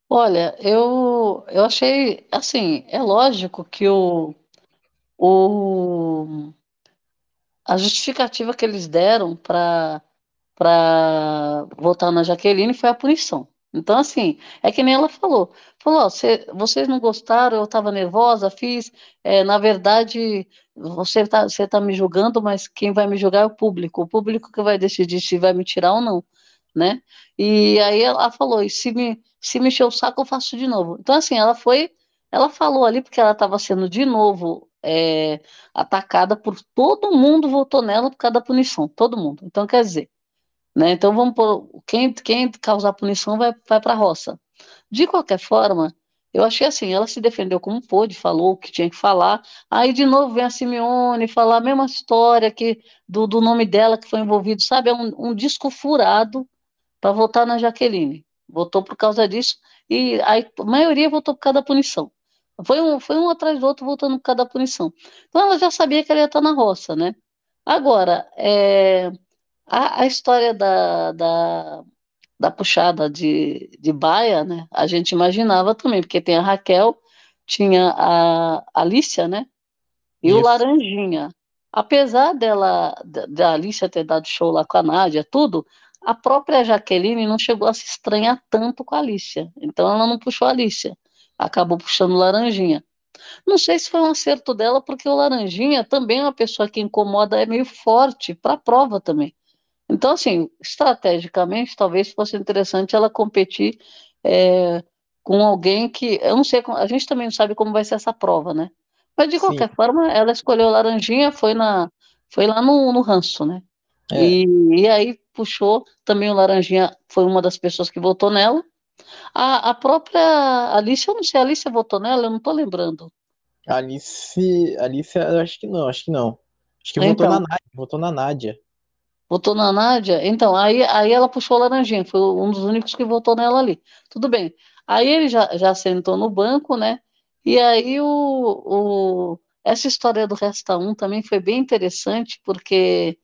Olha, 0.08 0.56
eu, 0.60 1.44
eu 1.48 1.66
achei, 1.66 2.28
assim, 2.32 2.84
é 2.90 3.02
lógico 3.02 3.64
que 3.64 3.88
o, 3.88 4.36
o, 5.18 6.52
a 7.66 7.78
justificativa 7.78 8.54
que 8.54 8.66
eles 8.66 8.88
deram 8.88 9.36
para 9.36 10.02
para 10.54 11.66
votar 11.76 12.12
na 12.12 12.22
Jaqueline 12.22 12.76
foi 12.76 12.88
a 12.88 12.94
punição. 12.94 13.48
Então, 13.74 13.98
assim, 13.98 14.38
é 14.62 14.72
que 14.72 14.84
nem 14.84 14.94
ela 14.94 15.08
falou. 15.10 15.54
Falou, 15.80 16.02
ó, 16.02 16.10
cê, 16.10 16.46
vocês 16.54 16.88
não 16.88 17.00
gostaram, 17.00 17.58
eu 17.58 17.64
estava 17.64 17.92
nervosa, 17.92 18.50
fiz. 18.50 18.92
É, 19.24 19.44
na 19.44 19.58
verdade, 19.58 20.48
você 20.76 21.22
está 21.22 21.44
você 21.44 21.68
tá 21.68 21.80
me 21.80 21.94
julgando, 21.94 22.42
mas 22.42 22.68
quem 22.68 22.92
vai 22.94 23.08
me 23.08 23.18
julgar 23.18 23.44
é 23.44 23.46
o 23.46 23.56
público. 23.56 24.02
O 24.02 24.08
público 24.08 24.52
que 24.52 24.62
vai 24.62 24.78
decidir 24.78 25.22
se 25.22 25.38
vai 25.38 25.54
me 25.54 25.64
tirar 25.64 25.94
ou 25.94 26.02
não, 26.02 26.24
né? 26.76 27.02
E 27.38 27.80
aí 27.80 28.02
ela 28.02 28.32
falou, 28.32 28.62
e 28.64 28.70
se 28.70 28.92
me, 28.92 29.22
se 29.40 29.60
me 29.60 29.70
encher 29.70 29.86
o 29.86 29.92
saco, 29.92 30.22
eu 30.22 30.26
faço 30.26 30.58
de 30.58 30.68
novo. 30.68 30.98
Então, 31.00 31.16
assim, 31.16 31.38
ela 31.38 31.56
foi, 31.56 31.92
ela 32.32 32.50
falou 32.50 32.86
ali, 32.86 33.02
porque 33.02 33.20
ela 33.22 33.32
estava 33.32 33.58
sendo 33.60 33.90
de 33.90 34.06
novo 34.06 34.70
é, 34.84 35.42
atacada 35.74 36.36
por 36.36 36.58
todo 36.74 37.12
mundo 37.12 37.50
votou 37.50 37.82
nela 37.82 38.10
por 38.10 38.18
causa 38.18 38.34
da 38.34 38.42
punição, 38.42 38.88
todo 38.88 39.18
mundo. 39.18 39.44
Então, 39.46 39.68
quer 39.68 39.82
dizer, 39.84 40.10
né? 40.76 40.92
Então 40.92 41.16
vamos 41.16 41.34
por 41.36 41.82
quem, 41.86 42.14
quem 42.14 42.50
causar 42.52 42.94
punição 42.94 43.38
vai, 43.38 43.54
vai 43.68 43.82
para 43.82 43.94
a 43.94 43.96
roça. 43.96 44.40
De 44.90 45.08
qualquer 45.08 45.40
forma, 45.40 45.94
eu 46.34 46.44
achei 46.44 46.68
assim, 46.68 46.94
ela 46.94 47.08
se 47.08 47.20
defendeu 47.20 47.60
como 47.60 47.86
pôde, 47.86 48.16
falou 48.16 48.52
o 48.52 48.58
que 48.58 48.72
tinha 48.72 48.90
que 48.90 48.96
falar. 48.96 49.42
Aí 49.70 49.92
de 49.94 50.06
novo 50.06 50.34
vem 50.34 50.44
a 50.46 50.50
Simeone 50.50 51.28
falar 51.28 51.58
a 51.58 51.62
mesma 51.62 51.86
história 51.86 52.52
que 52.52 52.82
do, 53.08 53.28
do 53.28 53.42
nome 53.42 53.66
dela 53.66 53.98
que 53.98 54.10
foi 54.10 54.20
envolvido, 54.22 54.62
sabe? 54.62 54.90
É 54.90 54.94
um, 54.94 55.30
um 55.30 55.36
disco 55.36 55.70
furado 55.70 56.48
para 57.02 57.12
votar 57.12 57.46
na 57.46 57.58
Jaqueline. 57.58 58.26
Votou 58.48 58.84
por 58.84 58.96
causa 58.96 59.28
disso 59.28 59.58
e 59.90 60.22
aí, 60.22 60.48
a 60.60 60.64
maioria 60.64 61.10
votou 61.10 61.34
por 61.36 61.42
causa 61.42 61.56
da 61.56 61.64
punição. 61.64 62.12
Foi 62.66 62.80
um, 62.80 63.00
foi 63.00 63.18
um 63.18 63.30
atrás 63.30 63.60
do 63.60 63.66
outro 63.66 63.86
votando 63.86 64.18
por 64.18 64.24
causa 64.24 64.38
da 64.38 64.46
punição. 64.46 64.94
Então 65.28 65.42
ela 65.42 65.58
já 65.58 65.72
sabia 65.72 66.04
que 66.04 66.12
ela 66.12 66.22
ia 66.22 66.26
estar 66.28 66.42
na 66.42 66.54
roça, 66.54 66.96
né? 66.96 67.16
Agora, 67.66 68.30
é, 68.38 69.12
a, 69.72 70.02
a 70.02 70.06
história 70.06 70.54
da, 70.54 71.14
da, 71.14 71.84
da 72.38 72.52
puxada 72.52 73.10
de, 73.10 73.70
de 73.80 73.94
baia, 73.94 74.44
né? 74.44 74.68
A 74.70 74.86
gente 74.86 75.14
imaginava 75.14 75.74
também, 75.74 76.02
porque 76.02 76.20
tem 76.20 76.36
a 76.36 76.42
Raquel, 76.42 76.98
tinha 77.46 77.90
a 77.96 78.64
Alicia, 78.74 79.30
né? 79.30 79.46
E 80.22 80.28
Isso. 80.28 80.38
o 80.38 80.42
Laranjinha. 80.42 81.30
Apesar 81.72 82.34
dela, 82.34 82.94
da 83.30 83.54
Alicia 83.54 83.88
ter 83.88 84.04
dado 84.04 84.28
show 84.28 84.52
lá 84.52 84.66
com 84.66 84.78
a 84.78 84.84
Nádia, 84.84 85.24
tudo, 85.24 85.66
a 86.04 86.14
própria 86.14 86.66
Jaqueline 86.66 87.26
não 87.26 87.40
chegou 87.40 87.66
a 87.66 87.74
se 87.74 87.86
estranhar 87.86 88.44
tanto 88.50 88.84
com 88.84 88.94
a 88.96 89.00
Alicia. 89.00 89.50
Então 89.56 89.90
ela 89.90 90.06
não 90.06 90.20
puxou 90.20 90.50
a 90.50 90.52
Alicia. 90.52 90.98
Acabou 91.38 91.78
puxando 91.78 92.12
o 92.12 92.18
Laranjinha. 92.18 92.84
Não 93.48 93.58
sei 93.58 93.80
se 93.80 93.90
foi 93.90 94.02
um 94.02 94.12
acerto 94.12 94.54
dela, 94.54 94.82
porque 94.82 95.08
o 95.08 95.16
Laranjinha 95.16 95.86
também 95.86 96.20
é 96.20 96.24
uma 96.24 96.34
pessoa 96.34 96.68
que 96.68 96.82
incomoda, 96.82 97.42
é 97.42 97.46
meio 97.46 97.64
forte 97.64 98.36
para 98.36 98.54
a 98.54 98.58
prova 98.58 99.00
também. 99.00 99.34
Então, 99.92 100.12
assim, 100.12 100.50
estrategicamente, 100.62 101.76
talvez 101.76 102.14
fosse 102.14 102.38
interessante 102.38 102.96
ela 102.96 103.10
competir 103.10 103.78
é, 104.24 104.82
com 105.22 105.44
alguém 105.44 105.90
que. 105.90 106.18
Eu 106.24 106.38
não 106.38 106.46
sei, 106.46 106.64
a 106.66 106.88
gente 106.88 107.06
também 107.06 107.28
não 107.28 107.32
sabe 107.32 107.54
como 107.54 107.74
vai 107.74 107.84
ser 107.84 107.96
essa 107.96 108.14
prova, 108.14 108.54
né? 108.54 108.70
Mas 109.18 109.30
de 109.30 109.38
qualquer 109.38 109.68
Sim. 109.68 109.76
forma, 109.76 110.10
ela 110.10 110.32
escolheu 110.32 110.70
Laranjinha, 110.70 111.32
foi, 111.32 111.54
na, 111.54 111.92
foi 112.30 112.48
lá 112.48 112.62
no, 112.62 112.94
no 112.94 113.02
ranço, 113.02 113.46
né? 113.46 113.62
É. 114.14 114.24
E, 114.24 114.46
e 114.82 114.88
aí 114.88 115.20
puxou 115.34 115.84
também 116.06 116.30
o 116.30 116.34
Laranjinha, 116.34 116.96
foi 117.10 117.26
uma 117.26 117.42
das 117.42 117.58
pessoas 117.58 117.90
que 117.90 118.00
votou 118.00 118.32
nela. 118.32 118.64
A, 119.34 119.72
a 119.72 119.74
própria 119.74 120.74
Alice, 120.74 121.06
eu 121.06 121.16
não 121.16 121.24
sei, 121.24 121.40
a 121.40 121.44
Alice 121.44 121.70
votou 121.70 122.00
nela, 122.00 122.28
eu 122.28 122.32
não 122.32 122.40
tô 122.40 122.54
lembrando. 122.54 123.12
Alice, 123.68 124.78
Alice, 124.80 125.20
acho 125.20 125.60
que 125.60 125.68
não, 125.68 125.88
acho 125.90 126.06
que 126.06 126.12
não. 126.12 126.40
Acho 126.82 126.94
que 126.94 127.00
então, 127.00 127.10
votou 127.10 127.28
na 127.28 127.40
Nádia, 127.40 127.72
votou 127.74 128.00
na 128.00 128.12
Nádia. 128.12 128.60
Votou 129.32 129.56
na 129.56 129.72
Nádia? 129.72 130.28
Então, 130.28 130.54
aí, 130.58 130.84
aí 130.84 131.14
ela 131.14 131.30
puxou 131.30 131.56
a 131.56 131.62
laranjinha, 131.62 132.04
foi 132.04 132.20
um 132.20 132.52
dos 132.52 132.66
únicos 132.66 132.94
que 132.94 133.06
votou 133.06 133.34
nela 133.34 133.60
ali. 133.60 133.82
Tudo 134.10 134.28
bem. 134.28 134.54
Aí 134.86 135.08
ele 135.08 135.30
já, 135.30 135.56
já 135.56 135.74
sentou 135.74 136.18
no 136.18 136.30
banco, 136.30 136.76
né? 136.76 137.00
E 137.46 137.58
aí 137.58 138.02
o, 138.02 138.06
o, 138.06 139.40
essa 139.64 139.88
história 139.88 140.28
do 140.28 140.36
Resta 140.36 140.78
1 140.78 140.94
também 140.96 141.24
foi 141.24 141.40
bem 141.40 141.60
interessante, 141.60 142.42
porque 142.44 143.18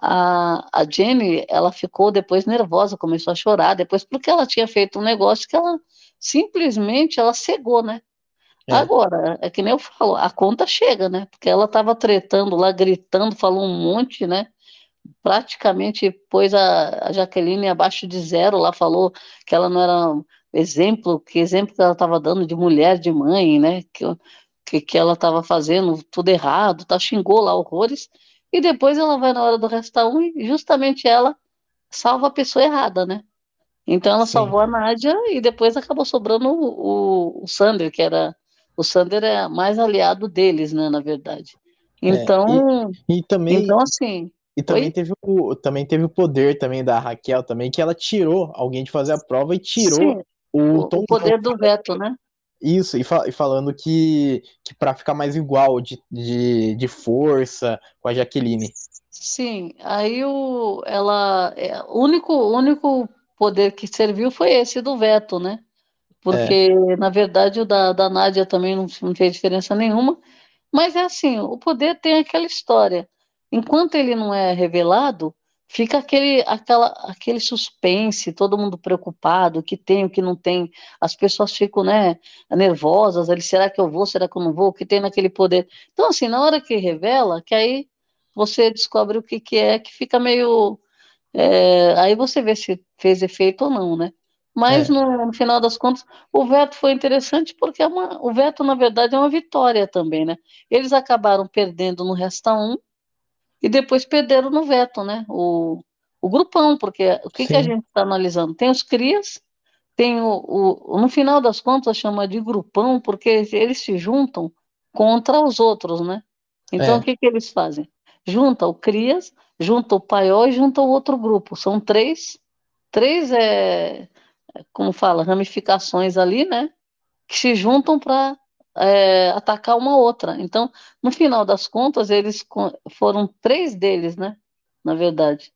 a, 0.00 0.64
a 0.72 0.84
Jenny, 0.88 1.44
ela 1.48 1.72
ficou 1.72 2.12
depois 2.12 2.46
nervosa, 2.46 2.96
começou 2.96 3.32
a 3.32 3.34
chorar, 3.34 3.74
depois 3.74 4.04
porque 4.04 4.30
ela 4.30 4.46
tinha 4.46 4.68
feito 4.68 5.00
um 5.00 5.02
negócio 5.02 5.48
que 5.48 5.56
ela 5.56 5.76
simplesmente 6.20 7.18
ela 7.18 7.34
cegou, 7.34 7.82
né? 7.82 8.00
É. 8.68 8.74
Agora, 8.74 9.36
é 9.42 9.50
que 9.50 9.60
nem 9.60 9.72
eu 9.72 9.78
falo, 9.80 10.14
a 10.14 10.30
conta 10.30 10.68
chega, 10.68 11.08
né? 11.08 11.26
Porque 11.32 11.48
ela 11.50 11.64
estava 11.64 11.96
tretando 11.96 12.54
lá, 12.54 12.70
gritando, 12.70 13.34
falou 13.34 13.64
um 13.64 13.76
monte, 13.76 14.24
né? 14.24 14.46
Praticamente 15.22 16.10
pôs 16.30 16.54
a, 16.54 17.08
a 17.08 17.12
Jaqueline 17.12 17.68
abaixo 17.68 18.06
de 18.06 18.20
zero, 18.20 18.58
lá 18.58 18.72
falou 18.72 19.12
que 19.46 19.54
ela 19.54 19.68
não 19.68 19.80
era 19.80 20.24
exemplo, 20.52 21.20
que 21.20 21.38
exemplo 21.38 21.74
que 21.74 21.82
ela 21.82 21.92
estava 21.92 22.18
dando 22.18 22.46
de 22.46 22.54
mulher, 22.54 22.98
de 22.98 23.12
mãe, 23.12 23.58
né, 23.58 23.82
que, 23.92 24.04
que, 24.64 24.80
que 24.80 24.98
ela 24.98 25.12
estava 25.12 25.42
fazendo 25.42 26.02
tudo 26.10 26.28
errado, 26.28 26.84
tá, 26.84 26.98
xingou 26.98 27.40
lá 27.40 27.54
horrores, 27.54 28.08
e 28.52 28.60
depois 28.60 28.96
ela 28.96 29.18
vai 29.18 29.32
na 29.32 29.42
hora 29.42 29.58
do 29.58 29.66
resta 29.66 30.06
um 30.06 30.22
e 30.22 30.46
justamente 30.46 31.06
ela 31.06 31.36
salva 31.90 32.28
a 32.28 32.30
pessoa 32.30 32.64
errada, 32.64 33.04
né? 33.04 33.22
Então 33.86 34.12
ela 34.12 34.26
Sim. 34.26 34.32
salvou 34.32 34.60
a 34.60 34.66
Nádia 34.66 35.14
e 35.30 35.40
depois 35.40 35.76
acabou 35.76 36.04
sobrando 36.04 36.48
o, 36.48 37.40
o, 37.40 37.44
o 37.44 37.48
Sander, 37.48 37.90
que 37.90 38.02
era 38.02 38.34
o 38.76 38.84
Sander 38.84 39.24
é 39.24 39.48
mais 39.48 39.78
aliado 39.78 40.28
deles, 40.28 40.72
né, 40.72 40.88
na 40.88 41.00
verdade. 41.00 41.56
Então, 42.00 42.46
é, 42.46 43.12
e, 43.12 43.18
e, 43.18 43.22
também 43.22 43.56
então 43.56 43.78
assim, 43.80 44.30
e 44.58 44.62
também 44.62 44.90
teve, 44.90 45.12
o, 45.22 45.54
também 45.54 45.86
teve 45.86 46.02
o 46.02 46.08
poder 46.08 46.58
também 46.58 46.82
da 46.82 46.98
Raquel 46.98 47.44
também, 47.44 47.70
que 47.70 47.80
ela 47.80 47.94
tirou 47.94 48.50
alguém 48.56 48.82
de 48.82 48.90
fazer 48.90 49.12
a 49.12 49.24
prova 49.24 49.54
e 49.54 49.58
tirou 49.60 50.00
Sim, 50.00 50.20
o, 50.52 50.80
o, 50.80 51.06
poder 51.06 51.40
do 51.40 51.56
veto, 51.56 51.96
né? 51.96 52.12
Isso, 52.60 52.98
e, 52.98 53.04
fa 53.04 53.22
e 53.28 53.30
falando 53.30 53.72
que, 53.72 54.42
que 54.64 54.74
para 54.74 54.96
ficar 54.96 55.14
mais 55.14 55.36
igual 55.36 55.80
de, 55.80 56.02
de, 56.10 56.74
de 56.74 56.88
força 56.88 57.78
com 58.00 58.08
a 58.08 58.14
Jaqueline. 58.14 58.72
Sim, 59.12 59.74
aí 59.78 60.24
o, 60.24 60.82
ela, 60.86 61.54
é, 61.56 61.80
o 61.84 62.02
único, 62.02 62.34
único 62.34 63.08
poder 63.36 63.70
que 63.76 63.86
serviu 63.86 64.28
foi 64.28 64.50
esse 64.50 64.82
do 64.82 64.96
veto, 64.96 65.38
né? 65.38 65.60
Porque, 66.20 66.68
é. 66.72 66.96
na 66.96 67.10
verdade, 67.10 67.60
o 67.60 67.64
da, 67.64 67.92
da 67.92 68.10
Nádia 68.10 68.44
também 68.44 68.74
não, 68.74 68.86
não 69.02 69.14
fez 69.14 69.32
diferença 69.32 69.76
nenhuma. 69.76 70.18
Mas 70.72 70.96
é 70.96 71.02
assim, 71.02 71.38
o 71.38 71.56
poder 71.56 72.00
tem 72.00 72.18
aquela 72.18 72.44
história 72.44 73.08
enquanto 73.50 73.94
ele 73.94 74.14
não 74.14 74.32
é 74.32 74.52
revelado, 74.52 75.34
fica 75.68 75.98
aquele, 75.98 76.42
aquela, 76.46 76.86
aquele 77.04 77.38
suspense, 77.38 78.32
todo 78.32 78.56
mundo 78.58 78.78
preocupado, 78.78 79.60
o 79.60 79.62
que 79.62 79.76
tem, 79.76 80.04
o 80.04 80.10
que 80.10 80.22
não 80.22 80.34
tem, 80.34 80.70
as 81.00 81.14
pessoas 81.14 81.52
ficam, 81.52 81.84
né, 81.84 82.18
nervosas, 82.50 83.28
ali, 83.28 83.42
será 83.42 83.68
que 83.70 83.80
eu 83.80 83.90
vou, 83.90 84.06
será 84.06 84.28
que 84.28 84.36
eu 84.36 84.42
não 84.42 84.54
vou, 84.54 84.68
o 84.68 84.72
que 84.72 84.86
tem 84.86 85.00
naquele 85.00 85.28
poder. 85.28 85.68
Então, 85.92 86.08
assim, 86.08 86.26
na 86.28 86.40
hora 86.42 86.60
que 86.60 86.76
revela, 86.76 87.42
que 87.42 87.54
aí 87.54 87.86
você 88.34 88.70
descobre 88.70 89.18
o 89.18 89.22
que, 89.22 89.38
que 89.40 89.56
é, 89.56 89.78
que 89.78 89.92
fica 89.92 90.18
meio... 90.18 90.78
É, 91.34 91.92
aí 91.98 92.14
você 92.16 92.40
vê 92.40 92.56
se 92.56 92.82
fez 92.96 93.22
efeito 93.22 93.64
ou 93.64 93.70
não, 93.70 93.96
né? 93.96 94.12
Mas, 94.54 94.88
é. 94.88 94.92
no, 94.92 95.26
no, 95.26 95.32
final 95.32 95.60
das 95.60 95.76
contas, 95.76 96.04
o 96.32 96.44
veto 96.46 96.74
foi 96.74 96.92
interessante 96.92 97.54
porque 97.54 97.82
é 97.82 97.86
uma, 97.86 98.18
o 98.20 98.32
veto, 98.32 98.64
na 98.64 98.74
verdade, 98.74 99.14
é 99.14 99.18
uma 99.18 99.28
vitória 99.28 99.86
também, 99.86 100.24
né? 100.24 100.36
Eles 100.70 100.92
acabaram 100.92 101.46
perdendo 101.46 102.04
no 102.04 102.12
Resta 102.12 102.54
1, 102.54 102.76
e 103.62 103.68
depois 103.68 104.04
perderam 104.04 104.50
no 104.50 104.64
veto, 104.64 105.02
né? 105.02 105.24
O, 105.28 105.82
o 106.20 106.28
grupão, 106.28 106.76
porque 106.76 107.20
o 107.24 107.30
que, 107.30 107.46
que 107.46 107.56
a 107.56 107.62
gente 107.62 107.84
está 107.86 108.02
analisando? 108.02 108.54
Tem 108.54 108.70
os 108.70 108.82
CRIAS, 108.82 109.40
tem 109.96 110.20
o, 110.20 110.44
o, 110.86 111.00
no 111.00 111.08
final 111.08 111.40
das 111.40 111.60
contas 111.60 111.96
chama 111.96 112.28
de 112.28 112.40
grupão, 112.40 113.00
porque 113.00 113.28
eles 113.52 113.80
se 113.80 113.98
juntam 113.98 114.52
contra 114.92 115.40
os 115.40 115.58
outros, 115.58 116.00
né? 116.00 116.22
Então 116.72 116.94
é. 116.94 116.98
o 116.98 117.02
que, 117.02 117.16
que 117.16 117.26
eles 117.26 117.50
fazem? 117.50 117.90
Junta 118.26 118.66
o 118.66 118.74
CRIAS, 118.74 119.32
junta 119.58 119.96
o 119.96 120.00
PAIO 120.00 120.46
e 120.46 120.52
junta 120.52 120.80
o 120.80 120.88
outro 120.88 121.16
grupo. 121.16 121.56
São 121.56 121.80
três, 121.80 122.38
três 122.90 123.32
é, 123.32 124.08
é 124.54 124.64
como 124.72 124.92
fala, 124.92 125.24
ramificações 125.24 126.16
ali, 126.16 126.44
né? 126.44 126.70
Que 127.26 127.36
se 127.36 127.54
juntam 127.54 127.98
para 127.98 128.38
é, 128.78 129.30
atacar 129.30 129.76
uma 129.76 129.96
outra. 129.96 130.36
Então, 130.40 130.70
no 131.02 131.10
final 131.10 131.44
das 131.44 131.66
contas, 131.66 132.10
eles 132.10 132.44
foram 132.90 133.28
três 133.40 133.74
deles, 133.74 134.16
né? 134.16 134.36
Na 134.84 134.94
verdade. 134.94 135.52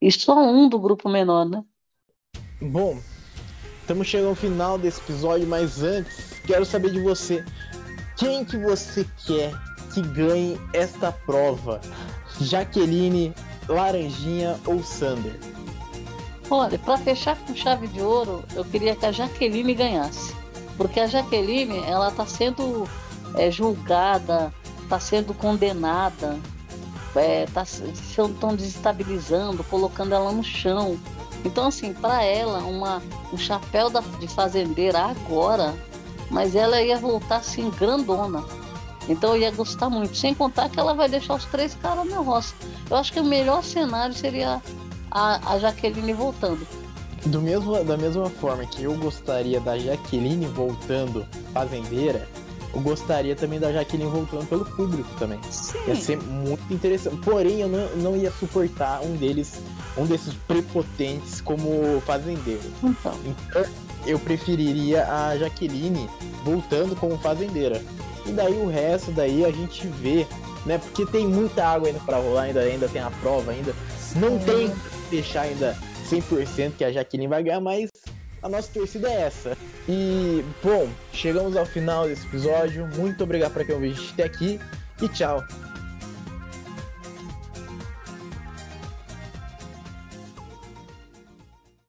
E 0.00 0.10
só 0.10 0.36
um 0.38 0.68
do 0.68 0.78
grupo 0.78 1.08
menor, 1.08 1.44
né? 1.44 1.62
Bom, 2.60 2.98
estamos 3.80 4.06
chegando 4.06 4.30
ao 4.30 4.34
final 4.34 4.78
desse 4.78 5.00
episódio, 5.00 5.46
mas 5.46 5.82
antes, 5.82 6.40
quero 6.46 6.64
saber 6.64 6.92
de 6.92 7.00
você. 7.00 7.44
quem 8.16 8.44
que 8.44 8.56
você 8.56 9.06
quer 9.26 9.52
que 9.92 10.02
ganhe 10.02 10.58
esta 10.72 11.10
prova? 11.12 11.80
Jaqueline, 12.40 13.34
Laranjinha 13.68 14.58
ou 14.66 14.82
Sander? 14.82 15.38
Olha, 16.50 16.78
para 16.78 16.98
fechar 16.98 17.36
com 17.44 17.54
chave 17.54 17.86
de 17.88 18.00
ouro, 18.00 18.44
eu 18.54 18.64
queria 18.64 18.96
que 18.96 19.06
a 19.06 19.12
Jaqueline 19.12 19.74
ganhasse. 19.74 20.39
Porque 20.80 20.98
a 20.98 21.06
Jaqueline, 21.06 21.84
ela 21.84 22.08
está 22.08 22.24
sendo 22.24 22.88
é, 23.34 23.50
julgada, 23.50 24.50
está 24.82 24.98
sendo 24.98 25.34
condenada, 25.34 26.38
está 27.14 27.60
é, 27.60 27.90
estão 27.92 28.56
desestabilizando, 28.56 29.62
colocando 29.64 30.14
ela 30.14 30.32
no 30.32 30.42
chão. 30.42 30.98
Então, 31.44 31.66
assim, 31.66 31.92
para 31.92 32.24
ela, 32.24 32.60
uma, 32.60 33.02
um 33.30 33.36
chapéu 33.36 33.90
da, 33.90 34.00
de 34.00 34.26
fazendeira 34.26 35.00
agora, 35.00 35.74
mas 36.30 36.54
ela 36.54 36.80
ia 36.80 36.96
voltar 36.96 37.36
assim, 37.36 37.68
grandona. 37.68 38.42
Então 39.06 39.36
eu 39.36 39.42
ia 39.42 39.50
gostar 39.50 39.90
muito. 39.90 40.16
Sem 40.16 40.32
contar 40.32 40.70
que 40.70 40.80
ela 40.80 40.94
vai 40.94 41.10
deixar 41.10 41.34
os 41.34 41.44
três 41.44 41.74
caras 41.74 42.08
na 42.08 42.20
roça. 42.20 42.54
Eu 42.88 42.96
acho 42.96 43.12
que 43.12 43.20
o 43.20 43.24
melhor 43.24 43.62
cenário 43.62 44.14
seria 44.14 44.62
a, 45.10 45.52
a 45.52 45.58
Jaqueline 45.58 46.14
voltando. 46.14 46.66
Do 47.26 47.40
mesmo, 47.40 47.84
da 47.84 47.96
mesma 47.96 48.30
forma 48.30 48.64
que 48.64 48.82
eu 48.82 48.94
gostaria 48.94 49.60
da 49.60 49.78
Jaqueline 49.78 50.46
voltando 50.46 51.26
fazendeira, 51.52 52.26
eu 52.72 52.80
gostaria 52.80 53.36
também 53.36 53.58
da 53.58 53.72
Jaqueline 53.72 54.10
voltando 54.10 54.46
pelo 54.46 54.64
público 54.64 55.08
também. 55.18 55.38
Sim. 55.50 55.78
Ia 55.86 55.96
ser 55.96 56.18
muito 56.22 56.72
interessante. 56.72 57.16
Porém, 57.16 57.60
eu 57.60 57.68
não, 57.68 57.88
não 57.96 58.16
ia 58.16 58.30
suportar 58.30 59.02
um 59.02 59.16
deles, 59.16 59.60
um 59.98 60.06
desses 60.06 60.34
prepotentes 60.46 61.40
como 61.40 62.00
fazendeiro. 62.06 62.62
Então. 62.82 63.14
então 63.26 63.64
eu 64.06 64.18
preferiria 64.18 65.06
a 65.06 65.36
Jaqueline 65.36 66.08
voltando 66.44 66.96
como 66.96 67.18
fazendeira. 67.18 67.82
E 68.26 68.32
daí 68.32 68.54
o 68.54 68.68
resto 68.68 69.10
daí 69.10 69.44
a 69.44 69.50
gente 69.50 69.86
vê, 69.86 70.26
né? 70.64 70.78
Porque 70.78 71.04
tem 71.06 71.26
muita 71.26 71.66
água 71.66 71.88
ainda 71.88 72.00
para 72.00 72.18
rolar, 72.18 72.42
ainda, 72.42 72.60
ainda 72.60 72.88
tem 72.88 73.02
a 73.02 73.10
prova 73.10 73.52
ainda. 73.52 73.74
Não 74.16 74.38
tem 74.38 74.70
que 74.70 75.10
deixar 75.10 75.42
ainda 75.42 75.76
100% 76.10 76.72
que 76.76 76.84
a 76.84 76.92
Jaqueline 76.92 77.28
vai 77.28 77.42
ganhar, 77.42 77.60
mas 77.60 77.90
a 78.42 78.48
nossa 78.48 78.68
torcida 78.72 79.08
é 79.08 79.22
essa. 79.22 79.56
E, 79.88 80.44
bom, 80.62 80.88
chegamos 81.12 81.56
ao 81.56 81.66
final 81.66 82.06
desse 82.06 82.26
episódio. 82.26 82.86
Muito 82.96 83.22
obrigado 83.22 83.52
para 83.52 83.64
quem 83.64 83.74
ouviu 83.74 83.92
a 83.92 83.94
gente 83.94 84.12
até 84.12 84.24
aqui 84.24 84.60
e 85.00 85.08
tchau. 85.08 85.42